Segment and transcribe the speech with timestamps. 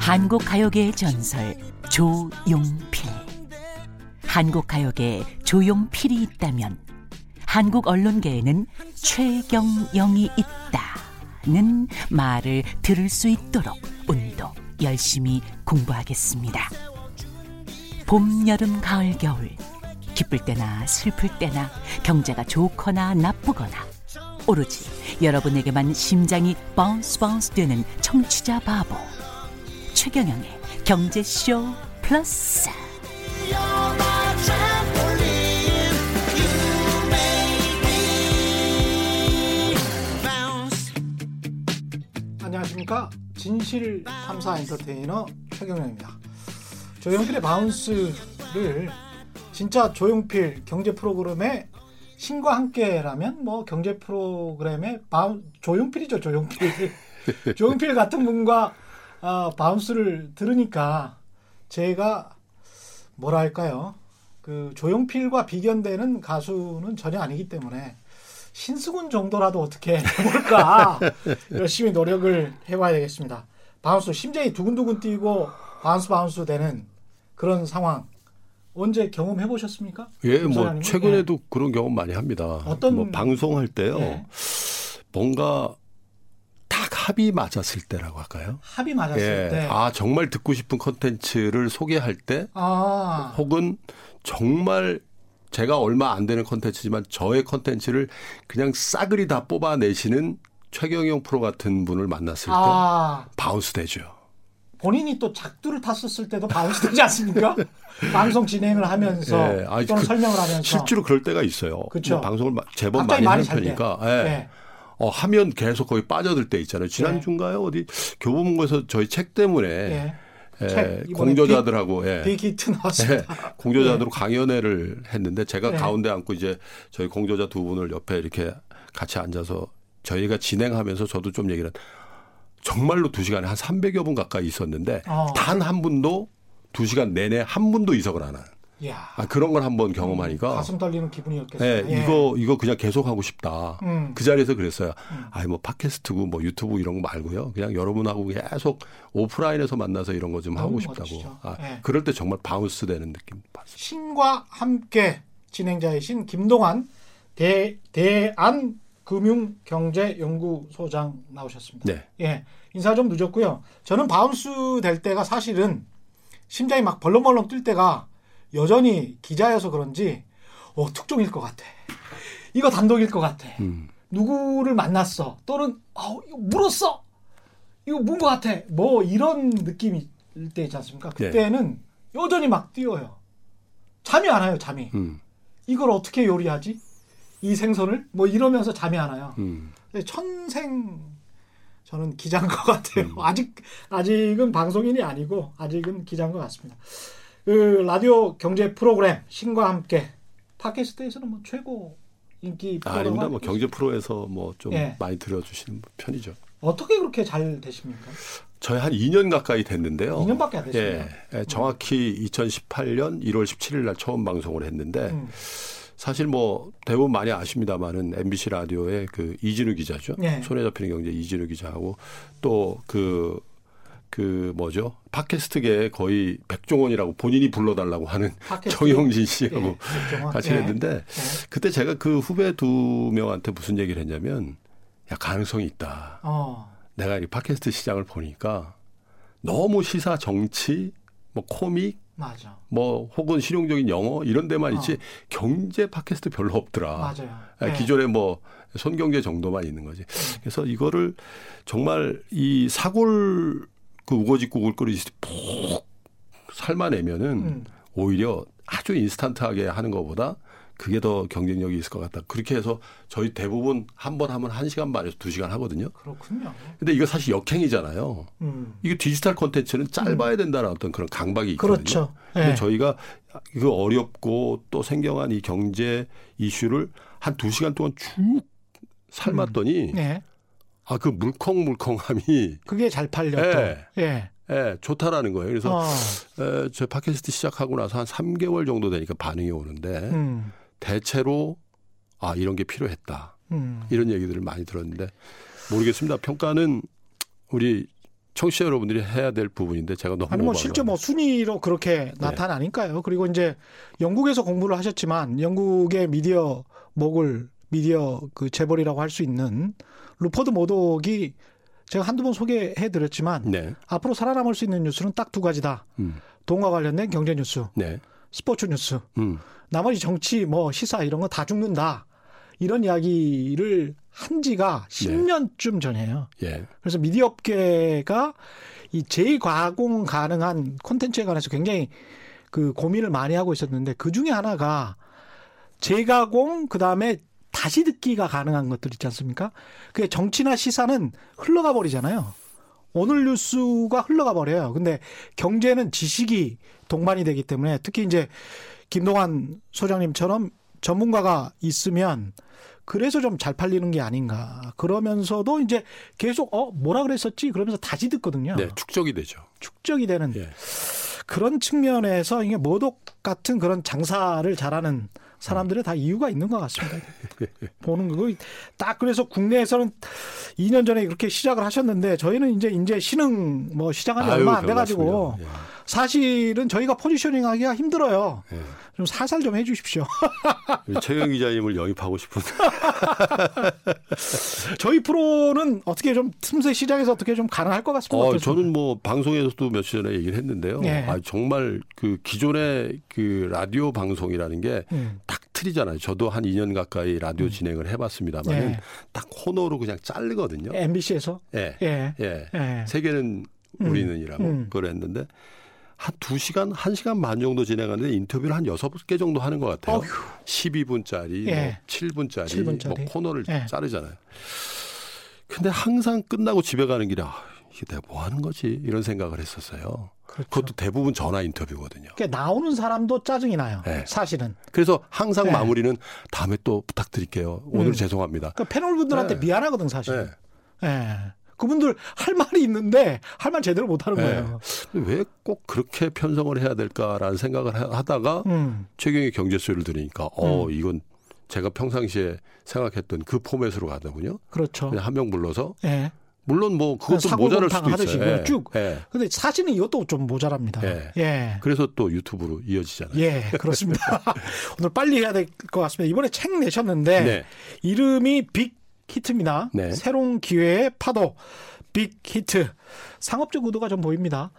[0.00, 1.56] 한국 가요계의 전설
[1.88, 3.08] 조용필.
[4.26, 6.76] 한국 가요계에 조용필이 있다면
[7.46, 10.30] 한국 언론계에는 최경영이
[11.44, 13.76] 있다는 말을 들을 수 있도록
[14.08, 14.52] 오늘도
[14.82, 16.68] 열심히 공부하겠습니다.
[18.06, 19.54] 봄, 여름, 가을, 겨울
[20.14, 21.70] 기쁠 때나 슬플 때나
[22.02, 23.91] 경제가 좋거나 나쁘거나
[24.46, 24.84] 오로지
[25.22, 28.96] 여러분에게만 심장이 bounce bounce 되는 청취자 바보.
[29.94, 31.64] 최경영의 경제쇼
[32.02, 32.68] 플러스.
[42.42, 43.10] 안녕하십니까?
[43.36, 46.10] 진실 탐사 엔터테이너 최경영입니다.
[47.00, 48.90] 조용필의 Bounce를
[49.52, 51.68] 진짜 조용필 경제 프로그램의
[52.22, 56.92] 신과 함께라면 뭐 경제 프로그램의 바운 조용필이죠 조용필.
[57.56, 58.74] 조용필 같은 분과
[59.22, 61.16] 아, Bounce를 들으니까
[61.68, 62.30] 제가
[63.16, 63.96] 뭐랄까요?
[64.40, 67.96] 그 조용필과 비견되는 가수는 전혀 아니기 때문에
[68.52, 71.00] 신승훈 정도라도 어떻게 해볼까
[71.50, 73.46] 열심히 노력을 해봐야 되겠습니다.
[73.82, 75.48] Bounce 심장이 두근두근 뛰고
[75.82, 76.86] bounce bounce 되는
[77.34, 78.06] 그런 상황
[78.74, 80.08] 언제 경험해 보셨습니까?
[80.24, 81.38] 예, 뭐 최근에도 예.
[81.48, 82.44] 그런 경험 많이 합니다.
[82.64, 83.98] 어떤 뭐 방송할 때요.
[83.98, 84.24] 예.
[85.12, 85.74] 뭔가
[86.68, 88.58] 딱 합이 맞았을 때라고 할까요?
[88.62, 89.48] 합이 맞았을 예.
[89.50, 89.68] 때.
[89.70, 93.34] 아 정말 듣고 싶은 컨텐츠를 소개할 때, 아.
[93.36, 93.76] 혹은
[94.22, 95.00] 정말
[95.50, 98.08] 제가 얼마 안 되는 컨텐츠지만 저의 컨텐츠를
[98.46, 100.38] 그냥 싸그리 다 뽑아내시는
[100.70, 103.26] 최경영 프로 같은 분을 만났을 때 아.
[103.36, 104.21] bounce 되죠.
[104.82, 107.54] 본인이 또 작두를 탔었을 때도 bounce 되지 않습니까?
[108.12, 109.64] 방송 진행을 하면서 예.
[109.68, 111.84] 아니, 또는 그 설명을 하면서 실제로 그럴 때가 있어요.
[112.10, 113.98] 뭐 방송을 제법 많이 하는 잘 편이니까.
[114.02, 114.06] 돼.
[114.06, 114.26] 예.
[114.26, 114.48] 예.
[114.98, 116.88] 어, 하면 계속 거기 빠져들 때 있잖아요.
[116.88, 117.62] 지난주인가요?
[117.62, 117.86] 어디
[118.20, 120.14] 교보문고에서 저희 책 때문에 예.
[120.60, 122.22] 예, 책, 이번에 공저자들하고 예.
[122.24, 123.24] 빅히트 나왔습니다.
[123.34, 125.76] 예, 공저자들로 강연회를 했는데 제가 네.
[125.76, 126.58] 가운데 앉고 이제
[126.90, 128.52] 저희 공저자 두 분을 옆에 이렇게
[128.92, 129.66] 같이 앉아서
[130.02, 132.01] 저희가 진행하면서 저도 좀 얘기를 한-
[132.62, 135.26] 정말로 두 시간에 한 300여 분 가까이 있었는데 어.
[135.36, 136.28] 단한 분도
[136.72, 138.40] 두 시간 내내 한 분도 이석을 안 하는.
[139.16, 141.68] 아, 그런 걸 한번 경험하니까 가슴 떨리는 기분이었겠어요.
[141.68, 142.02] 예, 예.
[142.02, 143.78] 이거 이거 그냥 계속 하고 싶다.
[143.84, 144.10] 음.
[144.12, 144.92] 그 자리에서 그랬어요.
[145.30, 147.52] 아니 뭐 팟캐스트고 뭐 유튜브 이런 거 말고요.
[147.52, 148.80] 그냥 여러분하고 계속
[149.12, 151.00] 오프라인에서 만나서 이런 거 좀 하고 싶다고.
[151.02, 151.38] 멋지죠.
[151.42, 151.78] 아, 예.
[151.82, 153.78] 그럴 때 정말 bounce 되는 느낌 받습니다.
[153.84, 155.20] 신과 함께
[155.52, 156.88] 진행자이신 김동환
[157.36, 158.80] 대, 대한
[159.12, 161.92] 금융경제연구소장 나오셨습니다.
[161.92, 162.08] 네.
[162.22, 163.62] 예, 인사 좀 늦었고요.
[163.84, 165.84] 저는 bounce 될 때가 사실은
[166.48, 168.08] 심장이 막 벌렁벌렁 뛸 때가
[168.54, 170.24] 여전히 기자여서 그런지
[170.74, 171.64] 어, 특종일 것 같아.
[172.54, 173.46] 이거 단독일 것 같아.
[173.60, 173.90] 음.
[174.10, 175.36] 누구를 만났어.
[175.44, 177.04] 또는 어, 이거 물었어.
[177.86, 178.62] 이거 문것 같아.
[178.70, 180.08] 뭐 이런 느낌일
[180.54, 181.10] 때 있지 않습니까?
[181.10, 181.26] 네.
[181.26, 181.82] 그때는
[182.14, 183.16] 여전히 막 뛰어요.
[184.04, 184.90] 잠이 안 와요, 잠이.
[184.94, 185.20] 음.
[185.66, 186.91] 이걸 어떻게 요리하지?
[187.42, 188.06] 이 생선을?
[188.12, 189.34] 뭐 이러면서 잠이 안 와요.
[189.38, 189.72] 음.
[190.06, 190.98] 천생
[191.84, 193.06] 저는 기자인 것 같아요.
[193.06, 193.18] 음.
[193.18, 193.54] 아직
[193.90, 196.76] 아직은 방송인이 아니고 아직은 기자인 것 같습니다.
[197.44, 197.50] 그
[197.84, 200.10] 라디오 경제 프로그램 신과 함께
[200.58, 201.98] 팟캐스트에서는 뭐 최고
[202.40, 203.28] 인기 아, 아닙니다.
[203.28, 204.96] 뭐 경제 프로에서 뭐좀 예.
[204.98, 206.34] 많이 들어주시는 편이죠.
[206.60, 208.10] 어떻게 그렇게 잘 되십니까?
[208.60, 210.20] 저희 한 2년 가까이 됐는데요.
[210.20, 210.78] 2년밖에 안 됐습니다.
[210.78, 215.28] 예, 예, 정확히 2018년 1월 17일 날 처음 방송을 했는데 음.
[216.02, 220.16] 사실 뭐 대부분 많이 아십니다만은 MBC 라디오의 그 이진우 기자죠.
[220.24, 220.42] 예.
[220.42, 221.96] 손에 잡히는 경제 이진우 기자하고
[222.40, 223.44] 또그그
[224.56, 224.96] 뭐죠?
[225.12, 228.76] 팟캐스트계 거의 백종원이라고 본인이 불러달라고 하는 팟캐스트?
[228.76, 230.32] 정영진 씨하고 예, 백종원.
[230.32, 230.54] 같이 예.
[230.54, 231.04] 했는데
[231.48, 232.66] 그때 제가 그 후배 두
[233.14, 234.56] 명한테 무슨 얘기를 했냐면
[235.12, 236.18] 야 가능성이 있다.
[236.24, 236.68] 어.
[236.96, 238.74] 내가 이 팟캐스트 시장을 보니까
[239.40, 240.90] 너무 시사 정치
[241.32, 242.56] 뭐 코믹 맞아.
[242.68, 244.96] 뭐 혹은 실용적인 영어 이런 데만 있지 어.
[245.28, 246.96] 경제 팟캐스트 별로 없더라.
[246.96, 247.38] 맞아요.
[247.58, 247.72] 아, 예.
[247.72, 248.38] 기존에 뭐
[248.76, 250.04] 손경제 정도만 있는 거지.
[250.40, 251.14] 그래서 이거를
[251.64, 253.66] 정말 이 사골
[254.06, 255.86] 그 우거지국을 끓이듯이 푹
[256.52, 257.64] 삶아내면은 음.
[257.94, 260.36] 오히려 아주 인스턴트하게 하는 것보다
[260.82, 262.22] 그게 더 경쟁력이 있을 것 같다.
[262.26, 265.90] 그렇게 해서 저희 대부분 한 번 하면 한 시간 반에서 두 시간 하거든요.
[265.90, 266.52] 그렇군요.
[266.76, 268.26] 근데 이거 사실 역행이잖아요.
[268.40, 268.74] 음.
[268.82, 271.76] 이게 디지털 콘텐츠는 짧아야 된다는 어떤 그런 강박이 있거든요.
[271.76, 272.14] 그렇죠.
[272.32, 272.54] 근데 예.
[272.56, 272.96] 저희가
[273.52, 276.08] 그 어렵고 또 생경한 이 경제
[276.38, 276.90] 이슈를
[277.20, 278.40] 한 두 시간 동안 쭉
[279.10, 280.22] 삶았더니 예.
[280.84, 283.62] 아그 물컹물컹함이 그게 잘 팔렸던.
[283.62, 284.02] 예.
[284.02, 284.30] 예.
[284.50, 285.48] 예, 좋다라는 거예요.
[285.48, 285.84] 그래서 어.
[285.84, 290.52] 에, 저 팟캐스트 시작하고 나서 한 3개월 정도 되니까 반응이 오는데 음.
[290.82, 291.56] 대체로
[292.18, 293.36] 아 이런 게 필요했다.
[293.52, 293.82] 음.
[293.90, 295.06] 이런 얘기들을 많이 들었는데
[295.70, 296.16] 모르겠습니다.
[296.18, 296.82] 평가는
[297.52, 297.86] 우리
[298.34, 303.02] 청취자 여러분들이 해야 될 부분인데 제가 너무 아니 뭐 실제 뭐 순위로 그렇게 나타나니까요.
[303.02, 303.56] 그리고 이제
[304.00, 306.64] 영국에서 공부를 하셨지만 영국의 미디어
[306.94, 309.74] 목을 미디어 그 재벌이라고 할 수 있는
[310.18, 311.34] 루퍼드 모독이
[311.86, 315.84] 제가 한두 번 소개해 드렸지만 네, 앞으로 살아남을 수 있는 뉴스는 딱 두 가지다.
[315.98, 318.00] 음, 돈과 관련된 경제 뉴스, 네,
[318.32, 318.98] 스포츠 뉴스.
[319.18, 319.38] 음,
[319.70, 322.06] 나머지 정치 뭐 시사 이런 거 다 죽는다.
[322.58, 326.28] 이런 이야기를 한 지가 10년쯤 전이에요.
[326.42, 328.34] 예, 그래서 미디어 업계가
[328.92, 331.88] 이 재가공 가능한 콘텐츠에 관해서 굉장히
[332.50, 334.96] 그 고민을 많이 하고 있었는데 그 중에 하나가
[335.80, 337.16] 재가공 그다음에
[337.50, 339.50] 다시 듣기가 가능한 것들 있지 않습니까?
[339.92, 342.32] 그게 정치나 시사는 흘러가 버리잖아요.
[342.92, 344.72] 오늘 뉴스가 흘러가 버려요.
[344.72, 344.98] 근데
[345.36, 346.58] 경제는 지식이
[346.88, 348.28] 동반이 되기 때문에 특히 이제
[348.90, 350.50] 김동환 소장님처럼
[350.80, 352.32] 전문가가 있으면
[352.84, 354.72] 그래서 좀 잘 팔리는 게 아닌가.
[354.76, 355.84] 그러면서도 이제
[356.18, 358.56] 계속 어 뭐라 그랬었지 그러면서 다시 듣거든요.
[358.56, 359.40] 네, 축적이 되죠.
[359.60, 360.50] 축적이 되는 예,
[361.26, 365.08] 그런 측면에서 이게 모독 같은 그런 장사를 잘하는
[365.42, 367.04] 사람들의 다 이유가 있는 것 같습니다.
[367.82, 368.30] 보는 거.
[368.76, 369.90] 딱 그래서 국내에서는
[370.56, 375.30] 2년 전에 그렇게 시작을 하셨는데 저희는 이제 이제 신흥 뭐 시작한 지 얼마 안별 돼가지고
[375.30, 375.48] 말씀이요.
[375.92, 378.42] 사실은 저희가 포지셔닝 하기가 힘들어요.
[378.50, 378.60] 예, 예.
[378.96, 380.06] 좀 살살 좀 해주십시오.
[381.02, 382.40] 최경 기자님을 영입하고 싶은
[384.80, 388.26] 저희 프로는 어떻게 좀 틈새 시장에서 어떻게 좀 가능할 것 같습니다.
[388.26, 388.38] 어?
[388.38, 390.80] 저는 뭐 방송에서도 며칠 전에 얘기를 했는데요.
[390.80, 391.04] 네.
[391.06, 395.20] 아, 정말 그 기존의 그 라디오 방송이라는 게 음.
[395.26, 395.98] 딱 틀이잖아요.
[395.98, 398.80] 저도 한 2년 가까이 라디오 진행을 해봤습니다만 네.
[399.12, 400.70] 딱 코너로 그냥 자르거든요.
[400.72, 401.76] MBC에서 예.
[401.82, 402.14] 예.
[402.18, 402.46] 예.
[402.54, 402.84] 예.
[402.88, 403.44] 세계는
[403.78, 404.64] 우리는이라고 음.
[404.70, 405.26] 그걸 했는데
[406.02, 409.98] 한 2시간, 1시간 반 정도 진행하는데 인터뷰를 한 6개 정도 하는 것 같아요.
[409.98, 410.08] 어휴.
[410.44, 411.54] 12분짜리, 예.
[411.54, 412.88] 뭐 7분짜리, 7분짜리.
[412.88, 413.66] 뭐 코너를 예.
[413.68, 414.12] 자르잖아요.
[415.46, 417.32] 근데 항상 끝나고 집에 가는 길에 아,
[417.72, 418.80] 이게 내가 뭐 하는 거지?
[418.82, 420.10] 이런 생각을 했었어요.
[420.26, 420.50] 그렇죠.
[420.50, 422.08] 그것도 대부분 전화 인터뷰거든요.
[422.16, 423.82] 그러니까 나오는 사람도 짜증이 나요.
[423.84, 424.02] 네.
[424.04, 424.56] 사실은.
[424.72, 425.52] 그래서 항상 네.
[425.52, 425.96] 마무리는
[426.32, 427.62] 다음에 또 부탁드릴게요.
[427.66, 427.92] 오늘 음.
[427.92, 428.50] 죄송합니다.
[428.50, 429.46] 그러니까 패널분들한테 네.
[429.46, 430.30] 미안하거든 사실.
[430.80, 431.32] 네.
[431.62, 431.66] 예.
[431.66, 434.24] 그분들 할 말이 있는데 할 말 제대로 못 하는 네.
[434.24, 434.60] 거예요.
[434.94, 438.86] 왜꼭 그렇게 편성을 해야 될까라는 생각을 하- 하다가 음.
[438.96, 441.00] 최경의 경제수를 들으니까 어 이건
[441.48, 444.38] 제가 평상시에 생각했던 그 포맷으로 가더군요.
[444.50, 444.90] 그렇죠.
[444.96, 446.10] 한 명 불러서 예.
[446.44, 448.38] 물론 뭐 그것도 모자랄 수도 하듯이 있어요.
[448.38, 448.44] 예.
[448.44, 448.68] 쭉.
[448.74, 448.98] 예.
[449.10, 450.80] 근데 사실은 이것도 좀 모자랍니다.
[450.84, 451.12] 예.
[451.18, 451.56] 예.
[451.60, 453.16] 그래서 또 유튜브로 이어지잖아요.
[453.20, 454.00] 예, 그렇습니다.
[454.80, 456.10] 오늘 빨리 해야 될 것 같습니다.
[456.10, 457.44] 이번에 책 내셨는데 네.
[457.82, 458.74] 이름이 빅
[459.16, 459.70] 히트입니다.
[459.74, 459.92] 네.
[459.92, 461.34] 새로운 기회의 파도.
[461.92, 462.68] 빅 히트.
[463.20, 464.50] 상업적 의도가 좀 보입니다.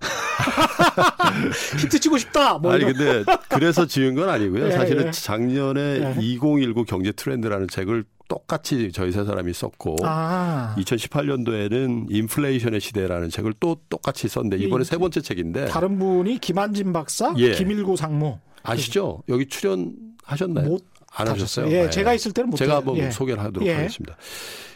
[1.80, 2.58] 히트 치고 싶다.
[2.58, 2.94] 뭐 아니 이런.
[2.94, 4.66] 근데 그래서 지은 건 아니고요.
[4.68, 5.10] 예, 사실은 예.
[5.10, 6.20] 작년에 예.
[6.20, 13.76] 2019 경제 트렌드라는 책을 똑같이 저희 세 사람이 썼고 아, 2018년도에는 인플레이션의 시대라는 책을 또
[13.88, 17.52] 똑같이 썼는데 이번에 이- 세 번째 책인데 다른 분이 김한진 박사, 예.
[17.52, 18.38] 김일구 상무.
[18.62, 19.22] 아시죠?
[19.28, 20.68] 여기 출연하셨나요?
[20.68, 21.66] 못 안 하셨어요?
[21.70, 21.90] 예, 네.
[21.90, 22.76] 제가 있을 때는 못 제가.
[22.76, 23.10] 한번 예.
[23.10, 23.74] 소개를 하도록 예.
[23.74, 24.16] 하겠습니다.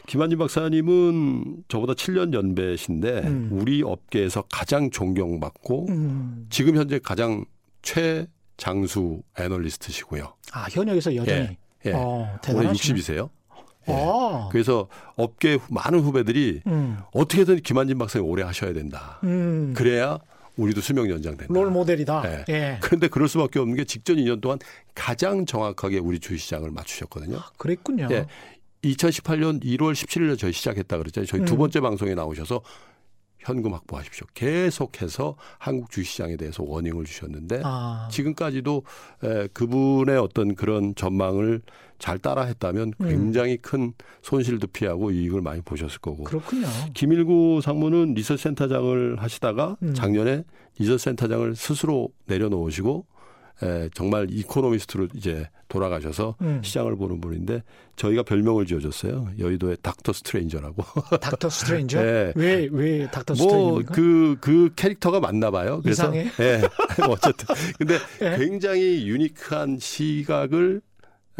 [0.06, 3.48] 김한진 박사님은 저보다 7년 연배신데 음.
[3.52, 6.46] 우리 업계에서 가장 존경받고 음.
[6.50, 7.44] 지금 현재 가장
[7.82, 10.34] 최장수 애널리스트시고요.
[10.52, 11.56] 아, 현역에서 여전히.
[11.86, 11.92] 예.
[11.92, 12.98] 어, 올해 대단하시네.
[13.00, 13.28] 60이세요.
[13.86, 16.98] 아, 그래서 업계 많은 후배들이 음.
[17.12, 19.20] 어떻게든 김한진 박사님 오래 하셔야 된다.
[19.24, 19.72] 음.
[19.76, 20.18] 그래야
[20.56, 21.52] 우리도 수명 연장된다.
[21.52, 22.22] 롤 모델이다.
[22.26, 22.44] 예.
[22.48, 22.78] 예.
[22.80, 24.58] 그런데 그럴 수밖에 없는 게 직전 2년 동안
[24.94, 27.40] 가장 정확하게 우리 주식시장을 맞추셨거든요.
[27.56, 28.08] 그랬군요.
[28.10, 28.26] 예.
[28.84, 31.26] 2018년 1월 17일에 저희 시작했다 그랬잖아요.
[31.26, 31.58] 저희 두 음.
[31.58, 32.62] 번째 방송에 나오셔서
[33.38, 34.26] 현금 확보하십시오.
[34.34, 38.84] 계속해서 한국 주식시장에 대해서 워닝을 주셨는데 아, 지금까지도
[39.22, 41.60] 에, 그분의 어떤 그런 전망을
[42.04, 43.08] 잘 따라했다면 음.
[43.08, 46.24] 굉장히 큰 손실도 피하고 이익을 많이 보셨을 거고.
[46.24, 46.66] 그렇군요.
[46.92, 49.94] 김일구 상무는 리서치센터장을 하시다가 음.
[49.94, 50.44] 작년에
[50.78, 53.06] 리서치센터장을 스스로 내려놓으시고
[53.62, 56.60] 에, 정말 이코노미스트로 이제 돌아가셔서 음.
[56.62, 57.62] 시장을 보는 분인데
[57.96, 59.30] 저희가 별명을 지어줬어요.
[59.38, 60.84] 여의도의 닥터 스트레인저라고.
[61.22, 62.02] 닥터 스트레인저?
[62.04, 62.32] 네.
[62.36, 63.94] 왜, 왜 닥터 뭐 스트레인저입니까?
[63.94, 65.80] 그그 캐릭터가 맞나 봐요.
[65.82, 66.30] 그래서 이상해?
[66.40, 66.60] 예.
[67.08, 67.46] 어쨌든
[67.78, 68.36] 근데 예.
[68.36, 70.82] 굉장히 unique한 시각을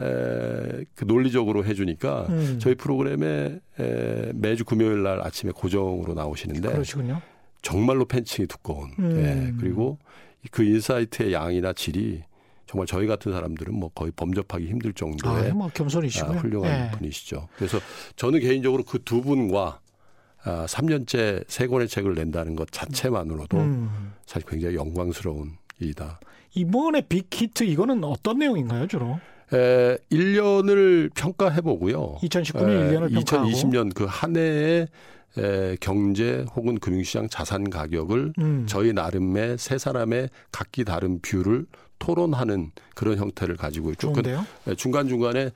[0.00, 2.58] 에, 그 논리적으로 해주니까 음.
[2.60, 7.20] 저희 프로그램에 에, 매주 금요일 날 아침에 고정으로 나오시는데 그러시군요.
[7.62, 9.16] 정말로 팬층이 두꺼운 음.
[9.16, 9.98] 예, 그리고
[10.50, 12.22] 그 insight의 양이나 질이
[12.66, 16.38] 정말 저희 같은 사람들은 뭐 거의 범접하기 힘들 정도의 아, 뭐 겸손이시고요.
[16.38, 16.90] 아, 훌륭한 예.
[16.96, 17.48] 분이시죠.
[17.56, 17.78] 그래서
[18.16, 19.80] 저는 개인적으로 그 두 분과
[20.44, 24.12] 아, 3년째 세 권의 책을 낸다는 것 자체만으로도 음.
[24.26, 26.20] 사실 굉장히 영광스러운 일이다.
[26.54, 29.18] 이번에 빅히트 이거는 어떤 내용인가요, 주로?
[29.52, 32.16] 에, 1년을 평가해 보고요.
[32.22, 34.88] 2019년 1년을 평가하고 2020년 그 한 해의
[35.38, 38.66] 에, 경제 혹은 금융시장 자산 가격을 음.
[38.68, 41.66] 저희 나름의 세 사람의 각기 다른 view를
[41.98, 44.12] 토론하는 그런 형태를 가지고 있죠.
[44.12, 44.44] 그 좋은데요.
[44.76, 45.50] 중간 중간에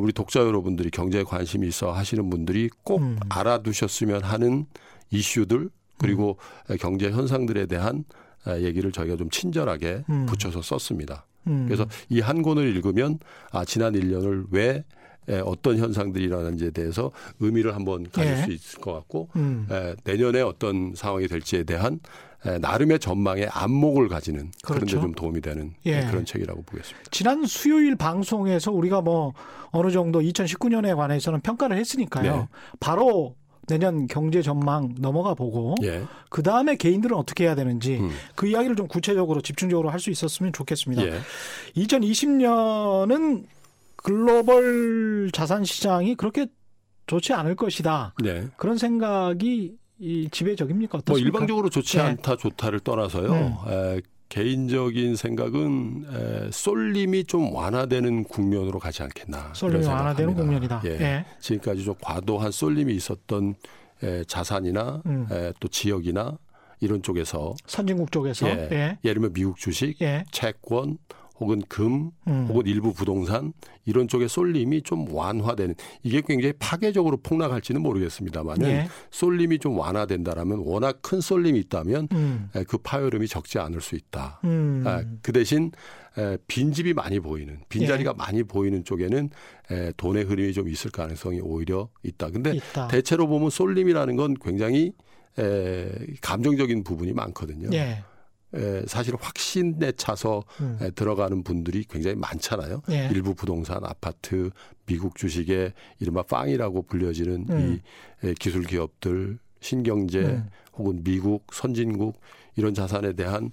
[0.00, 3.18] 우리 독자 여러분들이 경제에 관심이 있어 하시는 분들이 꼭 음.
[3.28, 4.66] 알아두셨으면 하는
[5.10, 6.38] 이슈들 그리고
[6.80, 8.04] 경제 현상들에 대한
[8.46, 10.26] 에, 얘기를 저희가 좀 친절하게 음.
[10.26, 11.26] 붙여서 썼습니다.
[11.46, 11.64] 음.
[11.66, 13.18] 그래서 이 한 권을 읽으면
[13.52, 14.84] 아 지난 1년을 왜
[15.28, 17.10] 에, 어떤 현상들이 일어나는지에 대해서
[17.40, 18.36] 의미를 한번 가질 예.
[18.42, 19.66] 수 있을 것 같고 음.
[19.70, 21.98] 에, 내년에 어떤 상황이 될지에 대한
[22.44, 25.00] 에, 나름의 전망의 안목을 가지는 그런 데 그렇죠.
[25.00, 25.98] 좀 도움이 되는 예.
[25.98, 27.10] 에, 그런 책이라고 보겠습니다.
[27.10, 29.34] 지난 수요일 방송에서 우리가 뭐
[29.70, 32.36] 어느 정도 2019년에 관해서는 평가를 했으니까요.
[32.36, 32.48] 네.
[32.78, 33.34] 바로
[33.66, 36.02] 내년 경제 전망 넘어가 보고 예.
[36.30, 38.10] 그 다음에 개인들은 어떻게 해야 되는지 음.
[38.34, 41.04] 그 이야기를 좀 구체적으로 집중적으로 할 수 있었으면 좋겠습니다.
[41.06, 41.18] 예.
[41.76, 43.44] 2020년은
[43.96, 46.46] 글로벌 자산 시장이 그렇게
[47.06, 48.14] 좋지 않을 것이다.
[48.22, 48.48] 네.
[48.56, 50.98] 그런 생각이 이 지배적입니까?
[50.98, 51.26] 뭐 어떻습니까?
[51.26, 52.02] 일방적으로 좋지 네.
[52.02, 53.32] 않다 좋다를 떠나서요.
[53.32, 53.72] 음.
[53.72, 59.52] 에, 개인적인 생각은 에, 쏠림이 좀 완화되는 국면으로 가지 않겠나.
[59.54, 60.34] 쏠림이 완화되는.
[60.34, 60.82] 국면이다.
[60.84, 60.90] 예.
[60.90, 61.24] 예.
[61.40, 63.54] 지금까지 좀 과도한 쏠림이 있었던
[64.02, 65.26] 에, 자산이나 음.
[65.30, 66.38] 에, 또 지역이나
[66.80, 68.68] 이런 쪽에서 선진국 쪽에서 예.
[68.72, 68.98] 예.
[69.04, 70.24] 예를 들면 미국 주식, 예.
[70.32, 70.98] 채권
[71.38, 72.46] 혹은 금 음.
[72.48, 73.52] 혹은 일부 부동산
[73.84, 78.88] 이런 쪽의 쏠림이 좀 완화되는 이게 굉장히 파괴적으로 폭락할지는 모르겠습니다만은 예.
[79.10, 82.50] 쏠림이 좀 완화된다라면 워낙 큰 쏠림이 있다면 음.
[82.54, 84.40] 에, 그 파열음이 적지 않을 수 있다.
[84.44, 84.82] 음.
[84.86, 85.72] 아, 그 대신
[86.18, 88.14] 에, 빈집이 많이 보이는 빈자리가 예.
[88.16, 89.30] 많이 보이는 쪽에는
[89.70, 92.30] 에, 돈의 흐름이 좀 있을 가능성이 오히려 있다.
[92.30, 92.88] 근데 있다.
[92.88, 94.92] 대체로 보면 쏠림이라는 건 굉장히
[95.38, 95.90] 에,
[96.22, 97.68] 감정적인 부분이 많거든요.
[97.74, 98.02] 예.
[98.54, 100.78] 에, 사실 확신에 차서 음.
[100.80, 102.82] 에, 들어가는 분들이 굉장히 많잖아요.
[102.90, 103.08] 예.
[103.12, 104.50] 일부 부동산, 아파트,
[104.86, 107.80] 미국 주식의 이른바 빵이라고 불려지는 음.
[108.22, 110.48] 이 에, 기술 기업들, 신경제 음.
[110.74, 112.20] 혹은 미국, 선진국
[112.56, 113.50] 이런 자산에 대한